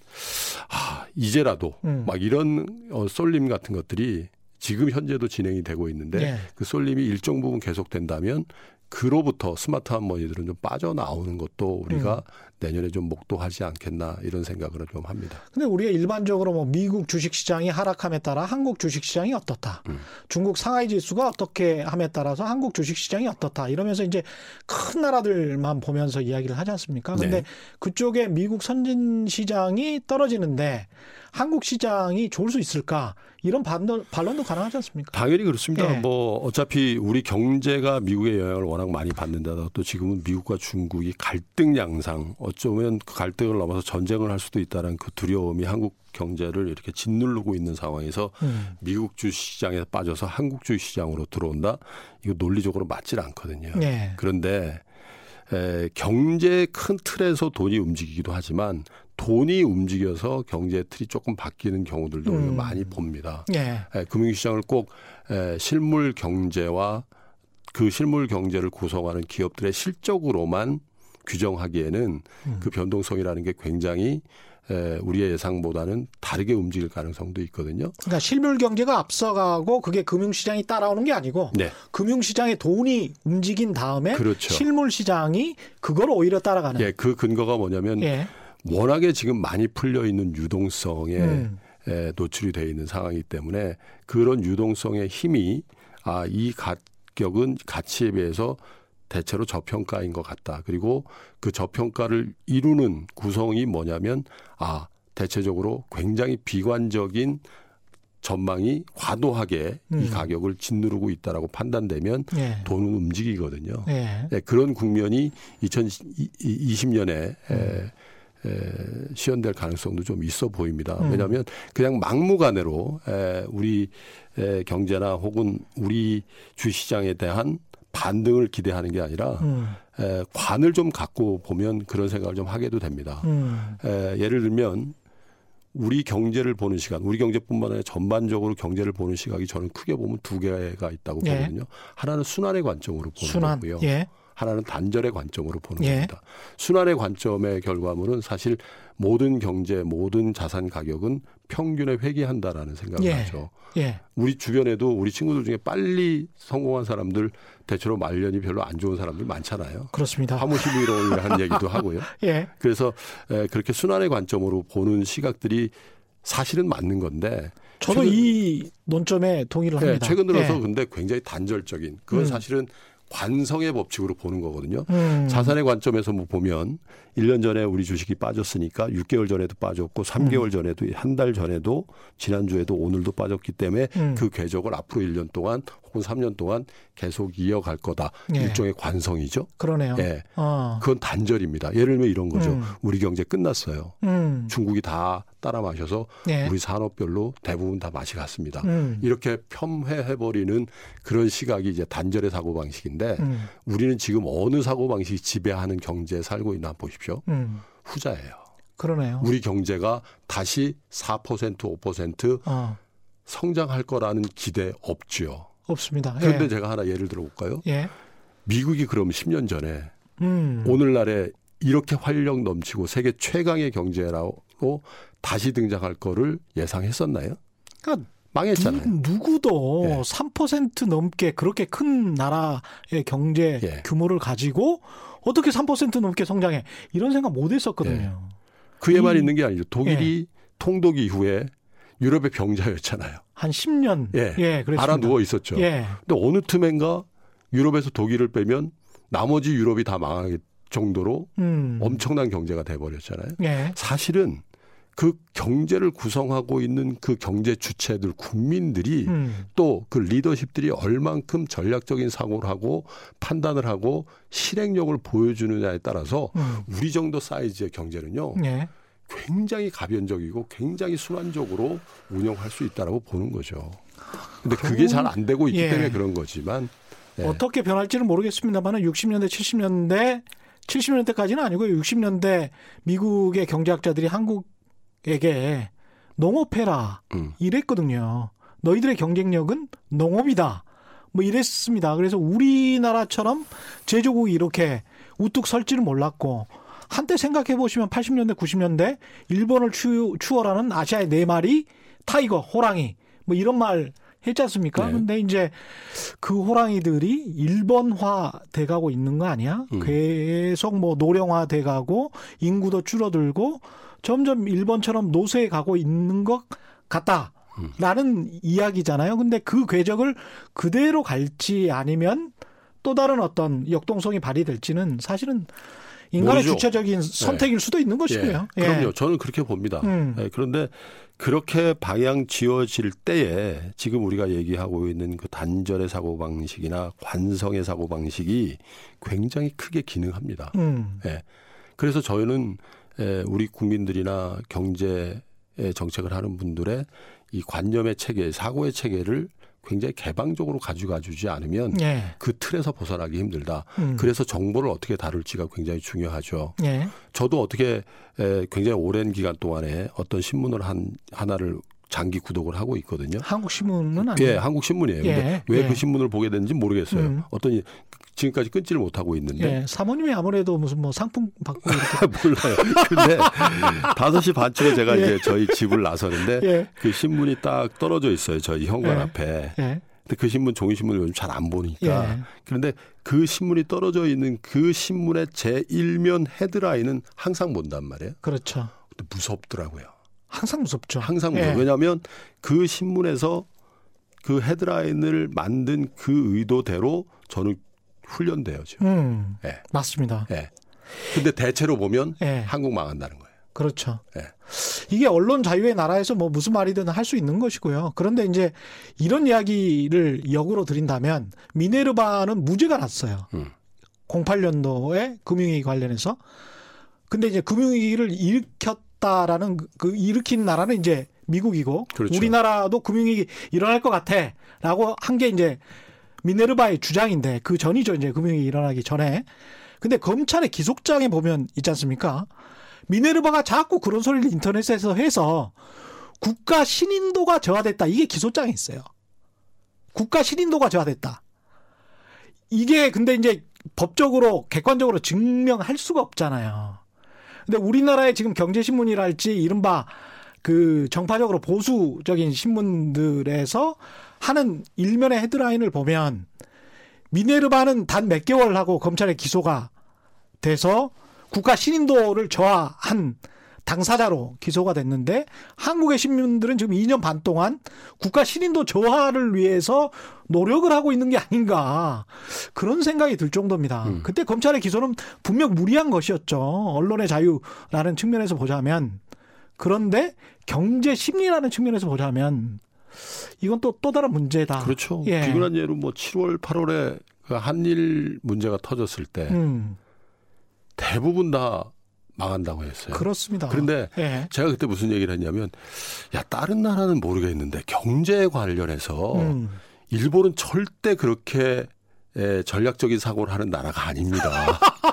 [0.70, 2.04] 아, 이제라도 음.
[2.06, 6.38] 막 이런 어, 쏠림 같은 것들이 지금 현재도 진행이 되고 있는데 예.
[6.56, 8.46] 그 쏠림이 일정 부분 계속된다면
[8.94, 12.22] 그로부터 스마트한 머니들은 좀 빠져나오는 것도 우리가 음.
[12.60, 15.40] 내년에 좀 목도하지 않겠나 이런 생각을 좀 합니다.
[15.52, 19.82] 근데 우리가 일반적으로 뭐 미국 주식 시장이 하락함에 따라 한국 주식 시장이 어떻다.
[19.90, 20.00] 음.
[20.30, 23.68] 중국 상하이 지수가 어떻게 함에 따라서 한국 주식 시장이 어떻다.
[23.68, 24.22] 이러면서 이제
[24.68, 27.16] 큰 나라들만 보면서 이야기를 하지 않습니까?
[27.16, 27.44] 근데 네.
[27.80, 30.88] 그쪽에 미국 선진 시장이 떨어지는데
[31.34, 33.16] 한국 시장이 좋을 수 있을까?
[33.42, 35.12] 이런 반론, 반론도 가능하지 않습니까?
[35.12, 35.96] 당연히 그렇습니다.
[35.96, 36.00] 예.
[36.00, 42.36] 뭐 어차피 우리 경제가 미국의 영향을 워낙 많이 받는다다 또 지금은 미국과 중국이 갈등 양상
[42.38, 47.74] 어쩌면 그 갈등을 넘어서 전쟁을 할 수도 있다는 그 두려움이 한국 경제를 이렇게 짓누르고 있는
[47.74, 48.78] 상황에서 음.
[48.80, 51.80] 미국 주 시장에 빠져서 한국 주 시장으로 들어온다.
[52.24, 53.72] 이거 논리적으로 맞질 않거든요.
[53.76, 54.14] 네.
[54.18, 54.80] 그런데
[55.52, 58.84] 에, 경제 큰 틀에서 돈이 움직이기도 하지만
[59.18, 62.56] 돈이 움직여서 경제 틀이 조금 바뀌는 경우들도 우리가 음.
[62.56, 63.46] 많이 봅니다.
[63.54, 63.82] 예.
[63.96, 64.90] 에, 금융시장을 꼭
[65.30, 67.04] 에, 실물 경제와
[67.74, 70.80] 그 실물 경제를 구성하는 기업들의 실적으로만
[71.26, 72.60] 규정하기에는 음.
[72.60, 74.22] 그 변동성이라는 게 굉장히
[74.72, 77.92] 에, 우리의 예상보다는 다르게 움직일 가능성도 있거든요.
[78.00, 81.70] 그러니까 실물 경제가 앞서가고 그게 금융시장이 따라오는 게 아니고 네.
[81.92, 84.54] 금융시장에 돈이 움직인 다음에 그렇죠.
[84.54, 86.80] 실물 시장이 그걸 오히려 따라가는.
[86.82, 88.28] 예, 그 근거가 뭐냐면 예.
[88.66, 91.60] 워낙에 지금 많이 풀려 있는 유동성에 음.
[91.88, 95.64] 에, 노출이 되어 있는 상황이기 때문에 그런 유동성의 힘이
[96.04, 98.58] 아, 이 가격은 가치에 비해서
[99.10, 100.64] 대체로 저평가인 것 같다.
[100.66, 101.04] 그리고
[101.40, 104.24] 그 저평가를 이루는 구성이 뭐냐면
[104.58, 107.40] 아, 대체적으로 굉장히 비관적인
[108.22, 110.10] 전망이 과도하게 이 음.
[110.10, 112.58] 가격을 짓누르고 있다라고 판단되면 예.
[112.64, 113.74] 돈은 움직이거든요.
[113.90, 114.30] 예.
[114.32, 117.54] 예, 그런 국면이 2020년에 음.
[117.54, 117.92] 에,
[118.46, 120.96] 에, 시연될 가능성도 좀 있어 보입니다.
[121.02, 121.12] 음.
[121.12, 123.90] 왜냐하면 그냥 막무가내로 에, 우리
[124.38, 126.24] 에, 경제나 혹은 우리
[126.56, 127.60] 주시장에 대한
[127.92, 129.68] 반등을 기대하는 게 아니라 음.
[130.00, 133.22] 에, 관을 좀 갖고 보면 그런 생각을 좀 하게도 됩니다.
[133.26, 133.78] 음.
[133.86, 134.94] 에, 예를 들면
[135.76, 140.40] 우리 경제를 보는 시간, 우리 경제뿐만 아니라 전반적으로 경제를 보는 시각이 저는 크게 보면 두
[140.40, 141.38] 개가 있다고 예.
[141.38, 141.64] 보거든요.
[141.96, 143.60] 하나는 순환의 관점으로 보는 순환.
[143.60, 143.80] 거고요.
[143.84, 144.08] 예.
[144.36, 145.92] 하나는 단절의 관점으로 보는 예.
[145.96, 146.22] 겁니다.
[146.58, 148.58] 순환의 관점의 결과물은 사실
[148.96, 153.14] 모든 경제, 모든 자산 가격은 평균에 회귀한다라는 생각을 예.
[153.14, 153.50] 하죠.
[153.78, 154.00] 예.
[154.16, 157.32] 우리 주변에도 우리 친구들 중에 빨리 성공한 사람들
[157.66, 159.88] 대체로 말년이 별로 안 좋은 사람들 많잖아요.
[159.92, 160.36] 그렇습니다.
[160.36, 162.00] 화무시비론이라는 얘기도 하고요.
[162.24, 162.48] 예.
[162.60, 162.94] 그래서
[163.32, 165.70] 에, 그렇게 순환의 관점으로 보는 시각들이
[166.24, 170.08] 사실은 맞는 건데 저도 최근- 이 논점에 동의를 네, 합니다.
[170.08, 170.60] 최근 들어서 예.
[170.60, 172.26] 근데 굉장히 단절적인 그건 음.
[172.28, 172.68] 사실은
[173.14, 174.86] 관성의 법칙으로 보는 거거든요.
[174.90, 175.28] 음.
[175.30, 176.80] 자산의 관점에서 뭐 보면
[177.16, 181.86] 1년 전에 우리 주식이 빠졌으니까 6개월 전에도 빠졌고 3개월 전에도 한 달 전에도
[182.18, 184.16] 지난주에도 오늘도 빠졌기 때문에 음.
[184.18, 185.62] 그 궤적을 앞으로 1년 동안
[185.94, 188.12] 혹은 3년 동안 계속 이어갈 거다.
[188.36, 188.42] 예.
[188.42, 189.48] 일종의 관성이죠.
[189.58, 189.96] 그러네요.
[190.00, 190.24] 예.
[190.36, 190.80] 어.
[190.82, 191.74] 그건 단절입니다.
[191.76, 192.52] 예를 들면 이런 거죠.
[192.52, 192.64] 음.
[192.82, 193.94] 우리 경제 끝났어요.
[194.04, 194.48] 음.
[194.50, 196.48] 중국이 다 따라 마셔서 예.
[196.48, 198.62] 우리 산업별로 대부분 다 맛이 갔습니다.
[198.66, 199.00] 음.
[199.04, 200.66] 이렇게 폄훼해버리는
[201.04, 203.48] 그런 시각이 이제 단절의 사고방식인데 음.
[203.66, 207.22] 우리는 지금 어느 사고방식이 지배하는 경제에 살고 있나 보십시오.
[207.28, 207.60] 음.
[207.84, 208.44] 후자예요.
[208.78, 209.22] 그러네요.
[209.24, 212.78] 우리 경제가 다시 4% 5% 어.
[213.26, 215.53] 성장할 거라는 기대 없지요.
[215.68, 216.16] 없습니다.
[216.20, 216.48] 그런데 예.
[216.50, 217.62] 제가 하나 예를 들어볼까요?
[217.68, 217.88] 예.
[218.46, 219.82] 미국이 그럼 10년 전에
[220.22, 220.64] 음.
[220.68, 221.30] 오늘날에
[221.62, 224.84] 이렇게 활력 넘치고 세계 최강의 경제라고
[225.22, 227.36] 다시 등장할 거를 예상했었나요?
[227.82, 229.02] 그러니까 망했잖아요.
[229.02, 230.02] 누, 구도 예.
[230.02, 233.82] 3% 넘게 그렇게 큰 나라의 경제 예.
[233.86, 234.82] 규모를 가지고
[235.22, 238.28] 어떻게 3% 넘게 성장해 이런 생각 못 했었거든요.
[238.80, 239.64] 그에만 이- 있는 게 아니죠.
[239.70, 240.28] 독일이
[240.60, 241.46] 통독 이후에
[242.02, 243.20] 유럽의 병자였잖아요.
[243.34, 244.36] 한 10년 예.
[244.38, 244.84] 예, 그랬습니다.
[244.84, 245.60] 알아 누워 있었죠.
[245.60, 245.86] 예.
[246.06, 247.04] 근데 어느 틈엔가
[247.54, 248.72] 유럽에서 독일을 빼면
[249.10, 251.80] 나머지 유럽이 다 망할 정도로 음.
[251.82, 253.30] 엄청난 경제가 돼 버렸잖아요.
[253.44, 253.72] 예.
[253.76, 254.42] 사실은
[254.96, 259.46] 그 경제를 구성하고 있는 그 경제 주체들 국민들이 음.
[259.56, 262.86] 또그 리더십들이 얼만큼 전략적인 사고를 하고
[263.20, 266.60] 판단을 하고 실행력을 보여주느냐에 따라서 음.
[266.68, 268.68] 우리 정도 사이즈의 경제는요 예.
[269.16, 271.80] 굉장히 가변적이고 굉장히 순환적으로
[272.10, 273.72] 운영할 수 있다라고 보는 거죠.
[274.42, 275.70] 근데 그게 잘 안 되고 있기 예.
[275.70, 276.70] 때문에 그런 거지만
[277.20, 277.24] 예.
[277.26, 280.24] 어떻게 변할지는 모르겠습니다만은 60년대, 70년대,
[280.68, 281.80] 70년대까지는 아니고요.
[281.80, 282.50] 60년대
[282.84, 285.70] 미국의 경제학자들이 한국에게
[286.16, 287.34] 농업해라 음.
[287.40, 288.30] 이랬거든요.
[288.62, 290.64] 너희들의 경쟁력은 농업이다.
[291.12, 291.96] 뭐 이랬습니다.
[291.96, 293.46] 그래서 우리나라처럼
[293.86, 294.84] 제조국이 이렇게
[295.20, 296.48] 우뚝 설지는 몰랐고
[296.90, 298.98] 한때 생각해 보시면 80년대, 90년대
[299.30, 301.66] 일본을 추, 추월하는 아시아의 네 마리
[302.06, 303.92] tiger, 호랑이 뭐 이런 말
[304.26, 304.88] 했지 않습니까?
[304.88, 304.94] 네.
[304.94, 305.52] 근데 이제
[306.20, 309.66] 그 호랑이들이 일본화 돼가고 있는 거 아니야?
[309.74, 309.80] 음.
[309.82, 313.60] 계속 뭐 노령화 돼가고 인구도 줄어들고
[314.02, 316.44] 점점 일본처럼 노쇠해 가고 있는 것
[316.90, 317.34] 같다.
[317.78, 319.18] 라는 이야기잖아요.
[319.18, 320.16] 근데 그 궤적을
[320.54, 322.32] 그대로 갈지 아니면
[322.82, 325.46] 또 다른 어떤 역동성이 발휘될지는 사실은
[326.14, 326.52] 인간의 모르죠.
[326.54, 328.48] 주체적인 선택일 수도 있는 것이고요.
[328.58, 328.94] 예, 그럼요.
[328.94, 329.82] 저는 그렇게 봅니다.
[329.84, 330.16] 음.
[330.20, 330.68] 예, 그런데
[331.18, 338.58] 그렇게 방향 지어질 때에 지금 우리가 얘기하고 있는 그 단절의 사고 방식이나 관성의 사고 방식이
[339.02, 340.52] 굉장히 크게 기능합니다.
[340.56, 341.00] 음.
[341.06, 341.24] 예.
[341.76, 342.58] 그래서 저희는
[343.00, 345.20] 에, 우리 국민들이나 경제
[345.76, 346.86] 정책을 하는 분들의
[347.32, 349.28] 이 관념의 체계, 사고의 체계를
[349.66, 352.04] 굉장히 개방적으로 가져가 주지 않으면 예.
[352.18, 353.66] 그 틀에서 벗어나기 힘들다.
[353.80, 353.96] 음.
[353.98, 356.54] 그래서 정보를 어떻게 다룰지가 굉장히 중요하죠.
[356.64, 356.88] 예.
[357.14, 357.82] 저도 어떻게
[358.20, 361.60] 에, 굉장히 오랜 기간 동안에 어떤 신문을 한 하나를
[361.94, 363.20] 장기 구독을 하고 있거든요.
[363.22, 364.32] 한국 신문은 아니에요.
[364.32, 365.04] 예, 한국 신문이에요.
[365.06, 365.68] 예, 근데 왜 예.
[365.68, 367.02] 그 신문을 보게 됐는지 모르겠어요.
[367.02, 367.24] 음.
[367.30, 367.62] 어떤 이-
[368.16, 369.66] 지금까지 끊지를 못하고 있는데 예.
[369.68, 372.56] 사모님이 아무래도 무슨 뭐 상품 받고 이렇게 몰라요.
[372.90, 373.18] 근데
[373.96, 375.04] 5시 반쯤에 제가 예.
[375.04, 376.68] 이제 저희 집을 나서는데 예.
[376.82, 378.40] 그 신문이 딱 떨어져 있어요.
[378.40, 379.02] 저희 현관 예.
[379.04, 379.52] 앞에.
[379.60, 379.82] 예.
[380.04, 382.20] 근데 그 신문 종이 신문을 요즘 잘 안 보니까 예.
[382.46, 388.14] 그런데 그 신문이 떨어져 있는 그 신문의 제 1면 헤드라인은 항상 본단 말이에요.
[388.22, 388.68] 그렇죠.
[388.90, 389.93] 근데 무섭더라고요.
[390.34, 391.00] 항상 무섭죠.
[391.00, 391.54] 항상 무서워.
[391.54, 391.56] 예.
[391.58, 392.00] 왜냐하면
[392.42, 393.46] 그 신문에서
[394.24, 397.58] 그 헤드라인을 만든 그 의도대로 저는
[398.06, 398.88] 훈련돼요 지금.
[398.88, 399.36] 음.
[399.46, 399.62] 예.
[399.72, 400.28] 맞습니다.
[400.32, 400.50] 예.
[401.14, 402.44] 근데 대체로 보면 예.
[402.48, 403.34] 한국 망한다는 거예요.
[403.54, 404.00] 그렇죠.
[404.18, 404.24] 예.
[404.90, 407.92] 이게 언론 자유의 나라에서 뭐 무슨 말이든 할 수 있는 것이고요.
[407.96, 408.52] 그런데 이제
[409.00, 413.28] 이런 이야기를 역으로 드린다면 미네르바는 무죄가 났어요.
[413.36, 413.52] 음.
[414.08, 416.18] 08년도에 금융위기 관련해서.
[417.10, 422.16] 근데 이제 금융위기를 일으켰 다라는 그- 그 일으킨 나라는 이제 미국이고 그렇죠.
[422.16, 425.60] 우리나라도 금융위기 일어날 것 같아라고 한 게 이제
[426.24, 429.26] 미네르바의 주장인데 그 전이죠 이제 금융위기 일어나기 전에.
[429.82, 432.26] 근데 검찰의 기속장에 보면 있지 않습니까?
[432.88, 435.52] 미네르바가 자꾸 그런 소리를 인터넷에서 해서
[436.22, 437.88] 국가 신인도가 저하됐다.
[437.88, 438.82] 이게 기소장에 있어요.
[439.92, 441.22] 국가 신인도가 저하됐다.
[442.52, 443.44] 이게 근데 이제
[443.76, 446.78] 법적으로 객관적으로 증명할 수가 없잖아요.
[447.46, 449.86] 근데 우리나라의 지금 경제신문이랄지 이른바
[450.42, 453.76] 그 정파적으로 보수적인 신문들에서
[454.20, 456.26] 하는 일면의 헤드라인을 보면
[457.12, 459.70] 미네르바는 단 몇 개월 하고 검찰에 기소가
[460.42, 460.92] 돼서
[461.32, 463.16] 국가 신인도를 저하한
[463.66, 467.60] 당사자로 기소가 됐는데 한국의 시민들은 지금 2년 반 동안
[467.98, 469.92] 국가 신인도 저하를 위해서
[470.28, 472.06] 노력을 하고 있는 게 아닌가
[472.54, 473.86] 그런 생각이 들 정도입니다.
[473.86, 474.02] 음.
[474.04, 476.40] 그때 검찰의 기소는 분명 무리한 것이었죠.
[476.40, 479.00] 언론의 자유라는 측면에서 보자면
[479.58, 480.14] 그런데
[480.46, 482.60] 경제 심리라는 측면에서 보자면
[483.42, 484.60] 이건 또또 다른 문제다.
[484.60, 485.04] 그렇죠.
[485.08, 485.26] 예.
[485.26, 489.78] 비근한 예로 뭐 7월, 8월에 그 한일 문제가 터졌을 때 음,
[490.76, 491.72] 대부분 다
[492.16, 492.94] 망한다고 했어요.
[492.96, 493.48] 그렇습니다.
[493.50, 494.28] 그런데 예.
[494.32, 495.50] 제가 그때 무슨 얘기를 했냐면
[496.16, 499.50] 야 다른 나라는 모르겠는데 경제 관련해서 음,
[499.90, 501.66] 일본은 절대 그렇게
[502.16, 504.30] 에, 전략적인 사고를 하는 나라가 아닙니다.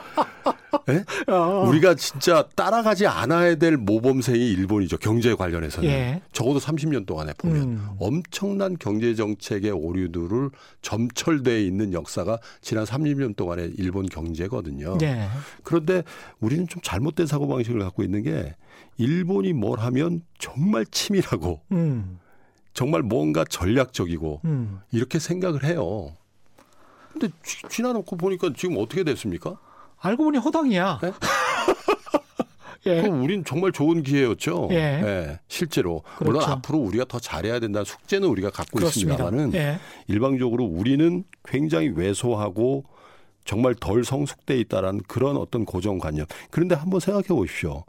[0.88, 1.32] 예?
[1.32, 4.98] 어, 우리가 진짜 따라가지 않아야 될 모범생이 일본이죠.
[4.98, 5.88] 경제 관련해서는.
[5.88, 6.22] 예.
[6.32, 7.88] 적어도 30년 동안에 보면 음.
[7.98, 10.50] 엄청난 경제 정책의 오류들을
[10.82, 14.98] 점철돼 있는 역사가 지난 30년 동안의 일본 경제거든요.
[15.02, 15.28] 예.
[15.64, 16.02] 그런데
[16.40, 18.54] 우리는 좀 잘못된 사고 방식을 갖고 있는 게
[18.96, 22.18] 일본이 뭘 하면 정말 치밀하고 음,
[22.74, 24.80] 정말 뭔가 전략적이고 음.
[24.92, 26.12] 이렇게 생각을 해요.
[27.12, 29.58] 근데 지- 지나놓고 보니까 지금 어떻게 됐습니까?
[30.00, 31.00] 알고 보니 호당이야.
[31.02, 31.12] 네?
[32.86, 33.02] 예.
[33.02, 34.68] 그럼 우린 정말 좋은 기회였죠.
[34.72, 35.38] 예.
[35.48, 36.02] 실제로.
[36.20, 36.52] 물론 그렇죠.
[36.52, 39.14] 앞으로 우리가 더 잘해야 된다는 숙제는 우리가 갖고 그렇습니다.
[39.14, 39.78] 있습니다만은 예.
[40.08, 42.84] 일방적으로 우리는 굉장히 왜소하고
[43.44, 46.26] 정말 덜 성숙돼 있다라는 그런 어떤 고정관념.
[46.50, 47.84] 그런데 한번 생각해 보십시오.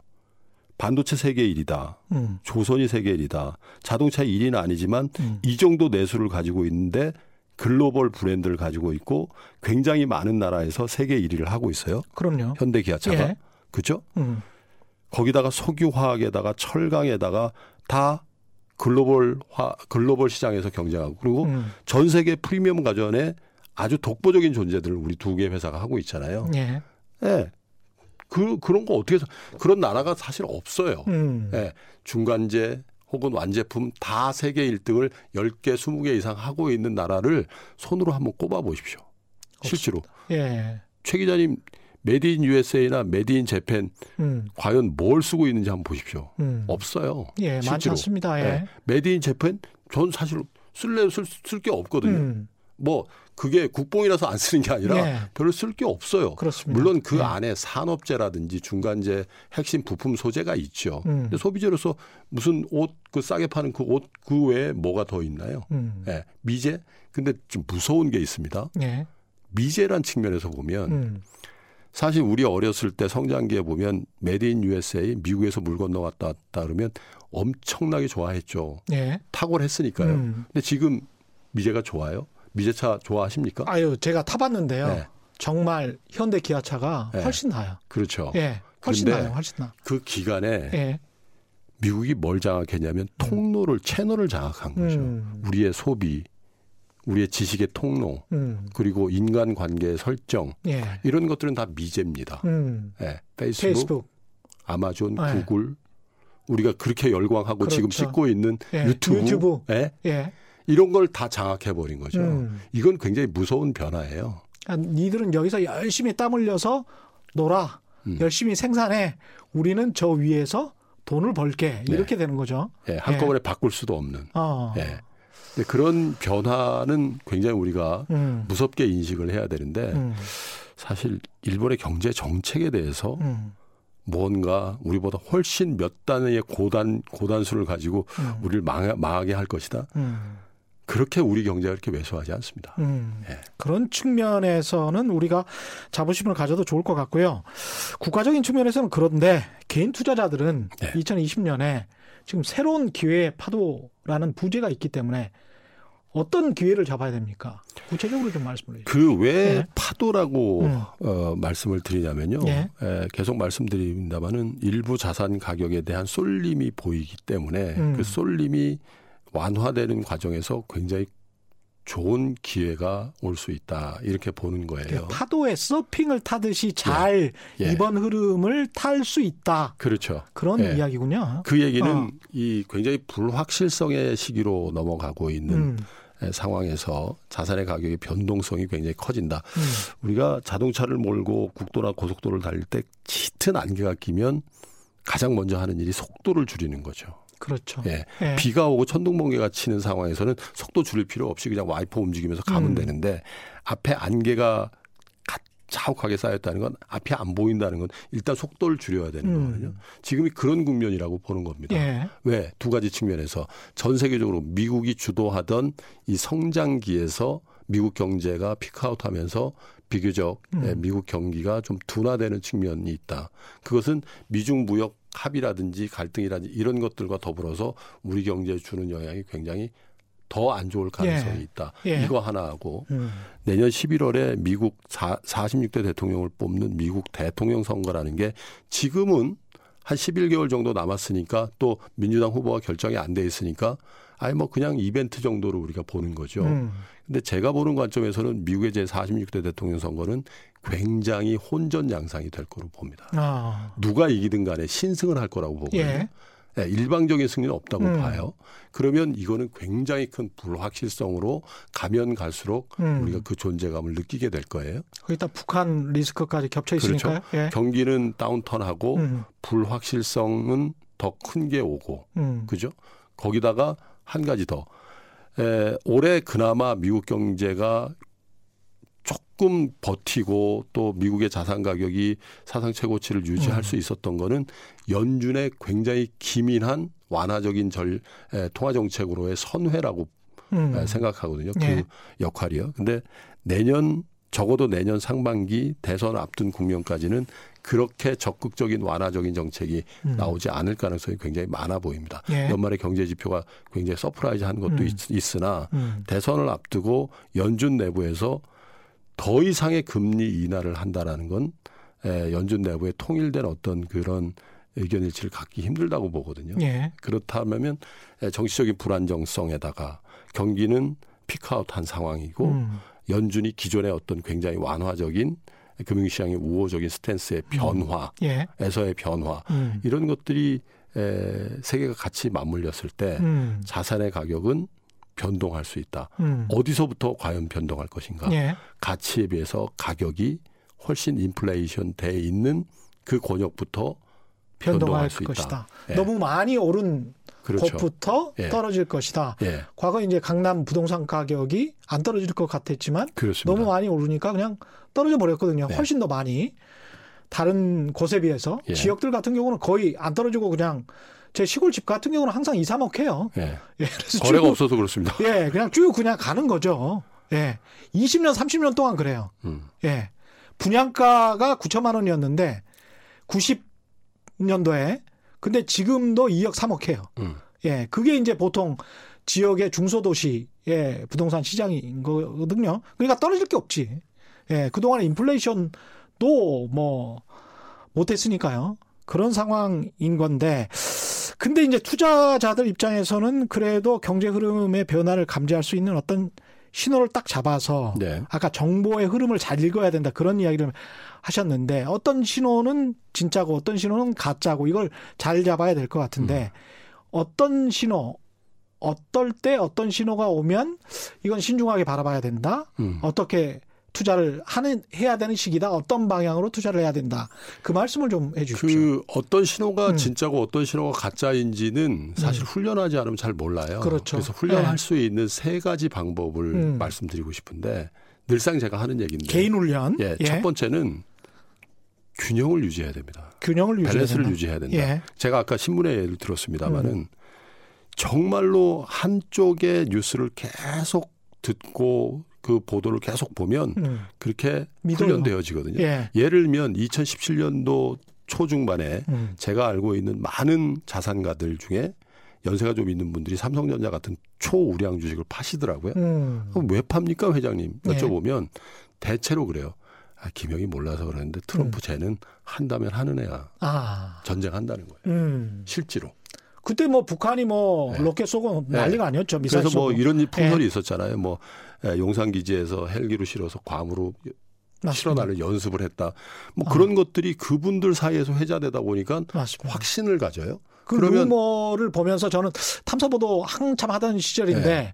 [0.76, 1.96] 반도체 세계 1위다.
[2.12, 2.40] 음.
[2.42, 3.54] 조선이 세계 1위다.
[3.82, 5.38] 자동차 1위는 아니지만 음.
[5.42, 7.12] 이 정도 내수를 가지고 있는데
[7.62, 9.28] 글로벌 브랜드를 가지고 있고
[9.62, 12.02] 굉장히 많은 나라에서 세계 1위를 하고 있어요.
[12.12, 12.54] 그럼요.
[12.58, 13.16] 현대 기아차가.
[13.16, 13.36] 예.
[13.70, 14.02] 그죠?
[14.16, 14.42] 음.
[15.10, 17.52] 거기다가 석유화학에다가 철강에다가
[17.86, 18.24] 다
[18.78, 21.70] 글로벌화 글로벌 시장에서 경쟁하고 그리고 음.
[21.86, 23.34] 전 세계 프리미엄 가전에
[23.76, 26.48] 아주 독보적인 존재들을 우리 두 개 회사가 하고 있잖아요.
[26.56, 26.82] 예.
[27.22, 27.52] 예.
[28.28, 29.26] 그 그런 거 어떻게 해서
[29.60, 31.04] 그런 나라가 사실 없어요.
[31.06, 31.48] 음.
[31.54, 31.72] 예.
[32.02, 37.46] 중간재 혹은 완제품 다 세계 1등을 10개, 20개 이상 하고 있는 나라를
[37.76, 39.00] 손으로 한번 꼽아 보십시오.
[39.62, 40.02] 실제로.
[40.30, 40.80] 예.
[41.04, 41.56] 최 기자님
[42.00, 44.46] made in USA나 made in Japan 음.
[44.56, 46.30] 과연 뭘 쓰고 있는지 한번 보십시오.
[46.40, 46.64] 음.
[46.66, 47.26] 없어요.
[47.40, 47.92] 예, 많지 실제로.
[47.92, 48.40] 않습니다.
[48.40, 48.42] 예.
[48.44, 48.64] 네.
[48.84, 49.60] made in Japan
[49.92, 50.42] 전 사실
[50.74, 52.16] 쓸래 쓸 게 없거든요.
[52.16, 52.48] 음.
[52.76, 55.16] 뭐 그게 국뽕이라서 안 쓰는 게 아니라 예.
[55.34, 56.34] 별로 쓸 게 없어요.
[56.34, 56.78] 그렇습니다.
[56.78, 57.22] 물론 그 예.
[57.22, 61.02] 안에 산업재라든지 중간재 핵심 부품 소재가 있죠.
[61.06, 61.22] 음.
[61.22, 61.94] 근데 소비재로서
[62.28, 65.62] 무슨 옷 그 싸게 파는 그 옷 그 외에 뭐가 더 있나요?
[65.70, 66.02] 음.
[66.08, 66.24] 예.
[66.40, 66.82] 미제?
[67.10, 68.70] 근데 좀 무서운 게 있습니다.
[68.82, 69.06] 예.
[69.50, 71.22] 미제란 측면에서 보면 음.
[71.92, 76.90] 사실 우리 어렸을 때 성장기에 보면 메디 인 USA 미국에서 물 건너왔다 왔다 그러면
[77.32, 78.78] 엄청나게 좋아했죠.
[78.92, 79.20] 예.
[79.30, 80.08] 탁월했으니까요.
[80.14, 80.44] 음.
[80.48, 81.00] 근데 지금
[81.50, 82.26] 미제가 좋아요?
[82.52, 83.64] 미제차 좋아하십니까?
[83.66, 84.86] 아유, 제가 타봤는데요.
[84.88, 85.06] 네.
[85.38, 87.22] 정말 현대 기아차가 네.
[87.22, 87.76] 훨씬 나요.
[87.88, 88.32] 그렇죠.
[88.36, 88.60] 예.
[88.86, 89.30] 훨씬 나요.
[89.34, 89.72] 훨씬 나.
[89.84, 91.00] 그 기간에 예.
[91.80, 94.98] 미국이 뭘 장악했냐면 통로를 채널을 장악한 거죠.
[94.98, 95.42] 음.
[95.46, 96.22] 우리의 소비,
[97.06, 98.68] 우리의 지식의 통로, 음.
[98.74, 100.84] 그리고 인간 관계의 설정 예.
[101.02, 102.40] 이런 것들은 다 미제입니다.
[102.44, 102.94] 음.
[103.00, 104.08] 예, 페이스북, 페이스북.
[104.64, 105.34] 아마존, 네.
[105.44, 105.74] 구글
[106.46, 108.04] 우리가 그렇게 열광하고 지금 그렇죠.
[108.04, 109.60] 찍고 있는 예, 유튜브, 유튜브.
[109.70, 109.92] 예?
[110.68, 110.72] 예.
[110.72, 112.20] 이런 걸 다 장악해 버린 거죠.
[112.20, 112.60] 음.
[112.72, 114.40] 이건 굉장히 무서운 변화예요.
[114.66, 116.84] 아, 니들은 여기서 열심히 땀 흘려서
[117.34, 117.80] 놀아.
[118.06, 118.18] 음.
[118.20, 119.16] 열심히 생산해.
[119.52, 120.72] 우리는 저 위에서
[121.04, 121.70] 돈을 벌게.
[121.70, 121.84] 네.
[121.88, 122.70] 이렇게 되는 거죠.
[122.88, 124.26] 예, 한꺼번에 바꿀 수도 없는.
[124.34, 124.72] 어.
[124.76, 124.98] 예.
[125.54, 128.44] 근데 그런 변화는 굉장히 우리가 음.
[128.48, 130.14] 무섭게 인식을 해야 되는데 음.
[130.76, 133.52] 사실 일본의 경제 정책에 대해서 음.
[134.04, 138.34] 뭔가 우리보다 훨씬 몇 단의 고단 고단수를 가지고 음.
[138.42, 139.86] 우리를 망하, 망하게 할 것이다.
[139.96, 140.38] 음.
[140.86, 142.74] 그렇게 우리 경제가 그렇게 왜소하지 않습니다.
[142.78, 143.22] 음.
[143.30, 143.38] 예.
[143.56, 145.44] 그런 측면에서는 우리가
[145.90, 147.42] 자부심을 가져도 좋을 것 같고요.
[147.98, 150.92] 국가적인 측면에서는 그런데 개인 투자자들은 네.
[150.92, 151.84] 2020년에
[152.26, 155.30] 지금 새로운 기회의 파도라는 부재가 있기 때문에
[156.12, 157.62] 어떤 기회를 잡아야 됩니까?
[157.88, 159.16] 구체적으로 좀 말씀을 해주세요.
[159.16, 159.66] 그왜 네.
[159.74, 160.82] 파도라고 음.
[161.00, 162.40] 어, 말씀을 드리냐면요.
[162.46, 162.68] 예.
[162.82, 167.94] 에, 계속 말씀드립니다만은 일부 자산 가격에 대한 쏠림이 보이기 때문에 음.
[167.96, 168.78] 그 쏠림이
[169.32, 171.06] 완화되는 과정에서 굉장히
[171.84, 175.08] 좋은 기회가 올 수 있다 이렇게 보는 거예요.
[175.08, 177.72] 파도에 서핑을 타듯이 잘 예.
[177.72, 179.74] 이번 흐름을 탈 수 있다.
[179.78, 180.22] 그렇죠.
[180.32, 180.76] 그런 예.
[180.76, 181.42] 이야기군요.
[181.44, 182.08] 그 얘기는 어.
[182.32, 185.78] 이 굉장히 불확실성의 시기로 넘어가고 있는 음.
[186.22, 189.42] 에, 상황에서 자산의 가격의 변동성이 굉장히 커진다.
[189.56, 189.62] 음.
[190.02, 194.42] 우리가 자동차를 몰고 국도나 고속도로를 달릴 때 짙은 안개가 끼면
[195.04, 197.12] 가장 먼저 하는 일이 속도를 줄이는 거죠.
[197.42, 197.82] 그렇죠.
[197.86, 198.04] 예.
[198.22, 198.36] 예.
[198.36, 202.74] 비가 오고 천둥번개가 치는 상황에서는 속도 줄일 필요 없이 그냥 와이퍼 움직이면서 가면 음.
[202.76, 203.22] 되는데
[203.64, 204.70] 앞에 안개가
[205.26, 209.44] 가- 자욱하게 쌓였다는 건 앞이 안 보인다는 건 일단 속도를 줄여야 되는 음.
[209.46, 209.74] 거거든요.
[210.02, 211.74] 지금이 그런 국면이라고 보는 겁니다.
[211.74, 212.08] 예.
[212.22, 212.52] 왜?
[212.60, 215.72] 두 가지 측면에서 전 세계적으로 미국이 주도하던
[216.06, 219.52] 이 성장기에서 미국 경제가 피크아웃 하면서
[219.88, 220.62] 비교적 음.
[220.64, 223.30] 예, 미국 경기가 좀 둔화되는 측면이 있다.
[223.64, 229.70] 그것은 미중 무역 합의라든지 갈등이라든지 이런 것들과 더불어서 우리 경제에 주는 영향이 굉장히
[230.28, 231.42] 더 안 좋을 가능성이 예.
[231.42, 231.72] 있다.
[231.84, 232.02] 예.
[232.04, 233.10] 이거 하나 하고 음.
[233.44, 238.32] 내년 11월에 미국 4, 46대 대통령을 뽑는 미국 대통령 선거라는 게
[238.70, 239.36] 지금은
[239.84, 243.76] 한 11개월 정도 남았으니까 또 민주당 후보가 결정이 안 돼 있으니까
[244.16, 246.44] 아예 뭐 그냥 이벤트 정도로 우리가 보는 거죠.
[246.44, 246.72] 음.
[247.04, 250.22] 근데 제가 보는 관점에서는 미국의 제 46대 대통령 선거는
[250.64, 253.08] 굉장히 혼전 양상이 될 거로 봅니다.
[253.12, 253.72] 아.
[253.80, 255.80] 누가 이기든 간에 신승을 할 거라고 보거든요.
[255.82, 256.08] 예.
[256.58, 257.98] 예, 일방적인 승리는 없다고 음.
[258.00, 258.34] 봐요.
[258.72, 263.02] 그러면 이거는 굉장히 큰 불확실성으로 가면 갈수록 음.
[263.02, 264.82] 우리가 그 존재감을 느끼게 될 거예요.
[265.00, 267.20] 거기다 북한 리스크까지 겹쳐 있으니까요.
[267.34, 267.50] 예.
[267.52, 269.24] 경기는 다운턴하고 음.
[269.40, 272.44] 불확실성은 더 큰 게 오고 음.
[272.46, 272.70] 그죠?
[273.16, 274.66] 거기다가 한 가지 더.
[275.38, 277.88] 에, 올해 그나마 미국 경제가
[279.02, 283.62] 조금 버티고 또 미국의 자산 가격이 사상 최고치를 유지할 음.
[283.62, 284.46] 수 있었던 거는
[284.88, 288.00] 연준의 굉장히 기민한 완화적인 절
[288.32, 290.08] 에, 통화 정책으로의 선회라고
[290.52, 290.76] 음.
[290.76, 291.52] 에, 생각하거든요.
[291.62, 291.76] 예.
[291.76, 291.82] 그
[292.20, 292.72] 역할이요.
[292.76, 293.00] 근데
[293.42, 297.26] 내년 적어도 내년 상반기 대선 앞둔 국면까지는
[297.60, 300.16] 그렇게 적극적인 완화적인 정책이 음.
[300.16, 302.22] 나오지 않을 가능성이 굉장히 많아 보입니다.
[302.30, 302.48] 예.
[302.48, 304.88] 연말에 경제 지표가 굉장히 surprise한 것도 음.
[305.10, 306.02] 있, 으나 음.
[306.06, 308.40] 대선을 앞두고 연준 내부에서
[309.22, 311.52] 더 이상의 금리 인하를 한다라는 건
[312.04, 314.34] 에, 연준 내부의 통일된 어떤 그런
[314.74, 316.56] 의견 일치를 갖기 힘들다고 보거든요.
[316.60, 316.90] 예.
[317.00, 317.76] 그렇다면
[318.20, 320.00] 에, 정치적인 불안정성에다가
[320.34, 320.96] 경기는
[321.28, 322.80] 피크아웃한 상황이고 음.
[323.10, 325.36] 연준이 기존의 어떤 굉장히 완화적인
[325.86, 328.94] 금융시장의 우호적인 스탠스의 변화에서의 예.
[328.96, 329.80] 변화 음.
[329.84, 330.60] 이런 것들이
[330.96, 333.62] 에, 세계가 같이 맞물렸을 때 음.
[333.64, 334.66] 자산의 가격은
[335.16, 336.08] 변동할 수 있다.
[336.20, 336.46] 음.
[336.50, 338.30] 어디서부터 과연 변동할 것인가?
[338.32, 338.56] 예.
[338.80, 340.38] 가치에 비해서 가격이
[340.88, 342.64] 훨씬 인플레이션 돼 있는
[343.04, 343.96] 그 권역부터
[344.58, 345.46] 변동할 변동할 수 것이다.
[345.46, 345.66] 있다.
[345.90, 345.94] 예.
[345.94, 347.76] 너무 많이 오른 그렇죠.
[347.76, 348.48] 곳부터 예.
[348.48, 349.36] 떨어질 것이다.
[349.42, 353.52] 예, 과거 이제 강남 부동산 가격이 안 떨어질 것 같았지만 그렇습니다.
[353.52, 354.56] 너무 많이 오르니까 그냥
[354.94, 355.66] 떨어져 버렸거든요.
[355.66, 355.74] 네.
[355.74, 356.54] 훨씬 더 많이
[357.28, 358.74] 다른 곳에 비해서 예.
[358.74, 360.84] 지역들 같은 경우는 거의 안 떨어지고 그냥
[361.32, 363.30] 제 시골 집 같은 경우는 항상 2, 3억 해요.
[363.38, 363.58] 예.
[363.80, 363.86] 예,
[364.22, 365.16] 거래가 쭉, 없어서 그렇습니다.
[365.20, 367.02] 예, 그냥 쭉 그냥 가는 거죠.
[367.32, 367.58] 예.
[367.94, 369.30] 20년, 30년 동안 그래요.
[369.44, 369.66] 음.
[369.84, 370.10] 예.
[370.58, 372.62] 분양가가 9천만 원이었는데
[373.28, 375.02] 90년도에
[375.40, 377.02] 근데 지금도 2억 3억 해요.
[377.18, 377.36] 음.
[377.64, 377.86] 예.
[377.90, 378.76] 그게 이제 보통
[379.24, 382.82] 지역의 중소도시의 부동산 시장인 거거든요.
[382.98, 384.00] 그러니까 떨어질 게 없지.
[384.50, 384.68] 예.
[384.70, 385.70] 그동안에 인플레이션도
[386.70, 387.22] 뭐
[387.94, 388.76] 못했으니까요.
[389.06, 390.68] 그런 상황인 건데
[391.42, 396.30] 근데 이제 투자자들 입장에서는 그래도 경제 흐름의 변화를 감지할 수 있는 어떤
[396.70, 398.22] 신호를 딱 잡아서 네.
[398.30, 400.72] 아까 정보의 흐름을 잘 읽어야 된다 그런 이야기를
[401.20, 406.52] 하셨는데 어떤 신호는 진짜고 어떤 신호는 가짜고 이걸 잘 잡아야 될 것 같은데
[407.10, 408.14] 어떤 신호
[408.78, 410.78] 어떨 때 어떤 신호가 오면
[411.24, 413.00] 이건 신중하게 바라봐야 된다 음.
[413.02, 413.60] 어떻게
[413.92, 417.28] 투자를 하는 해야 되는 시기다 어떤 방향으로 투자를 해야 된다
[417.62, 418.68] 그 말씀을 좀 해주십시오.
[418.68, 419.96] 그 어떤 신호가 음.
[419.96, 423.80] 진짜고 어떤 신호가 가짜인지는 사실 훈련하지 않으면 잘 몰라요.
[423.80, 424.16] 그렇죠.
[424.16, 424.82] 래서 훈련할 네.
[424.82, 426.78] 수 있는 세 가지 방법을 음.
[426.78, 427.90] 말씀드리고 싶은데
[428.28, 431.02] 늘상 제가 하는 얘기인데 개인 훈련 예, 첫 번째는
[432.18, 433.32] 균형을 유지해야 됩니다.
[433.40, 434.30] 균형을 유지해야 밸런스를 된다.
[434.32, 434.76] 유지해야 된다.
[434.76, 435.02] 예.
[435.16, 437.06] 제가 아까 신문의 예를 들었습니다마는 음.
[437.96, 444.00] 정말로 한쪽의 뉴스를 계속 듣고 그 보도를 계속 보면 음.
[444.18, 445.08] 그렇게 믿어요.
[445.08, 445.80] 훈련되어지거든요.
[445.80, 446.10] 예.
[446.14, 449.34] 예를 들면 2017년도 초중반에 음.
[449.38, 451.94] 제가 알고 있는 많은 자산가들 중에
[452.44, 455.92] 연세가 좀 있는 분들이 삼성전자 같은 초우량 주식을 파시더라고요.
[455.96, 456.50] 음.
[456.50, 457.80] 그럼 왜 팝니까 회장님?
[457.84, 457.96] 네.
[457.96, 458.48] 여쭤보면
[458.98, 459.74] 대체로 그래요.
[460.20, 463.48] 아, 김영이 몰라서 그러는데 트럼프 쟤는 한다면 하는 애야.
[463.60, 464.20] 아.
[464.24, 465.00] 전쟁한다는 거예요.
[465.06, 465.62] 음.
[465.66, 466.12] 실제로.
[466.62, 468.02] 그때 뭐 북한이 뭐 네.
[468.02, 468.78] 로켓 쏘고 네.
[468.78, 469.38] 난리가 아니었죠.
[469.40, 470.00] 미사일 그래서 뭐 쏘고.
[470.00, 470.66] 이런 풍설이 예.
[470.68, 471.16] 있었잖아요.
[471.18, 471.38] 뭐
[471.84, 474.14] 예, 용산 기지에서 헬기로 실어서 괌으로.
[474.92, 476.12] 실어나를 연습을 했다.
[476.54, 476.72] 뭐 아.
[476.72, 479.72] 그런 것들이 그분들 사이에서 회자되다 보니까 맞습니다.
[479.72, 480.58] 확신을 가져요.
[480.84, 482.50] 그 그러면 루머를 보면서 저는
[482.84, 484.92] 탐사보도 한참 하던 시절인데 네.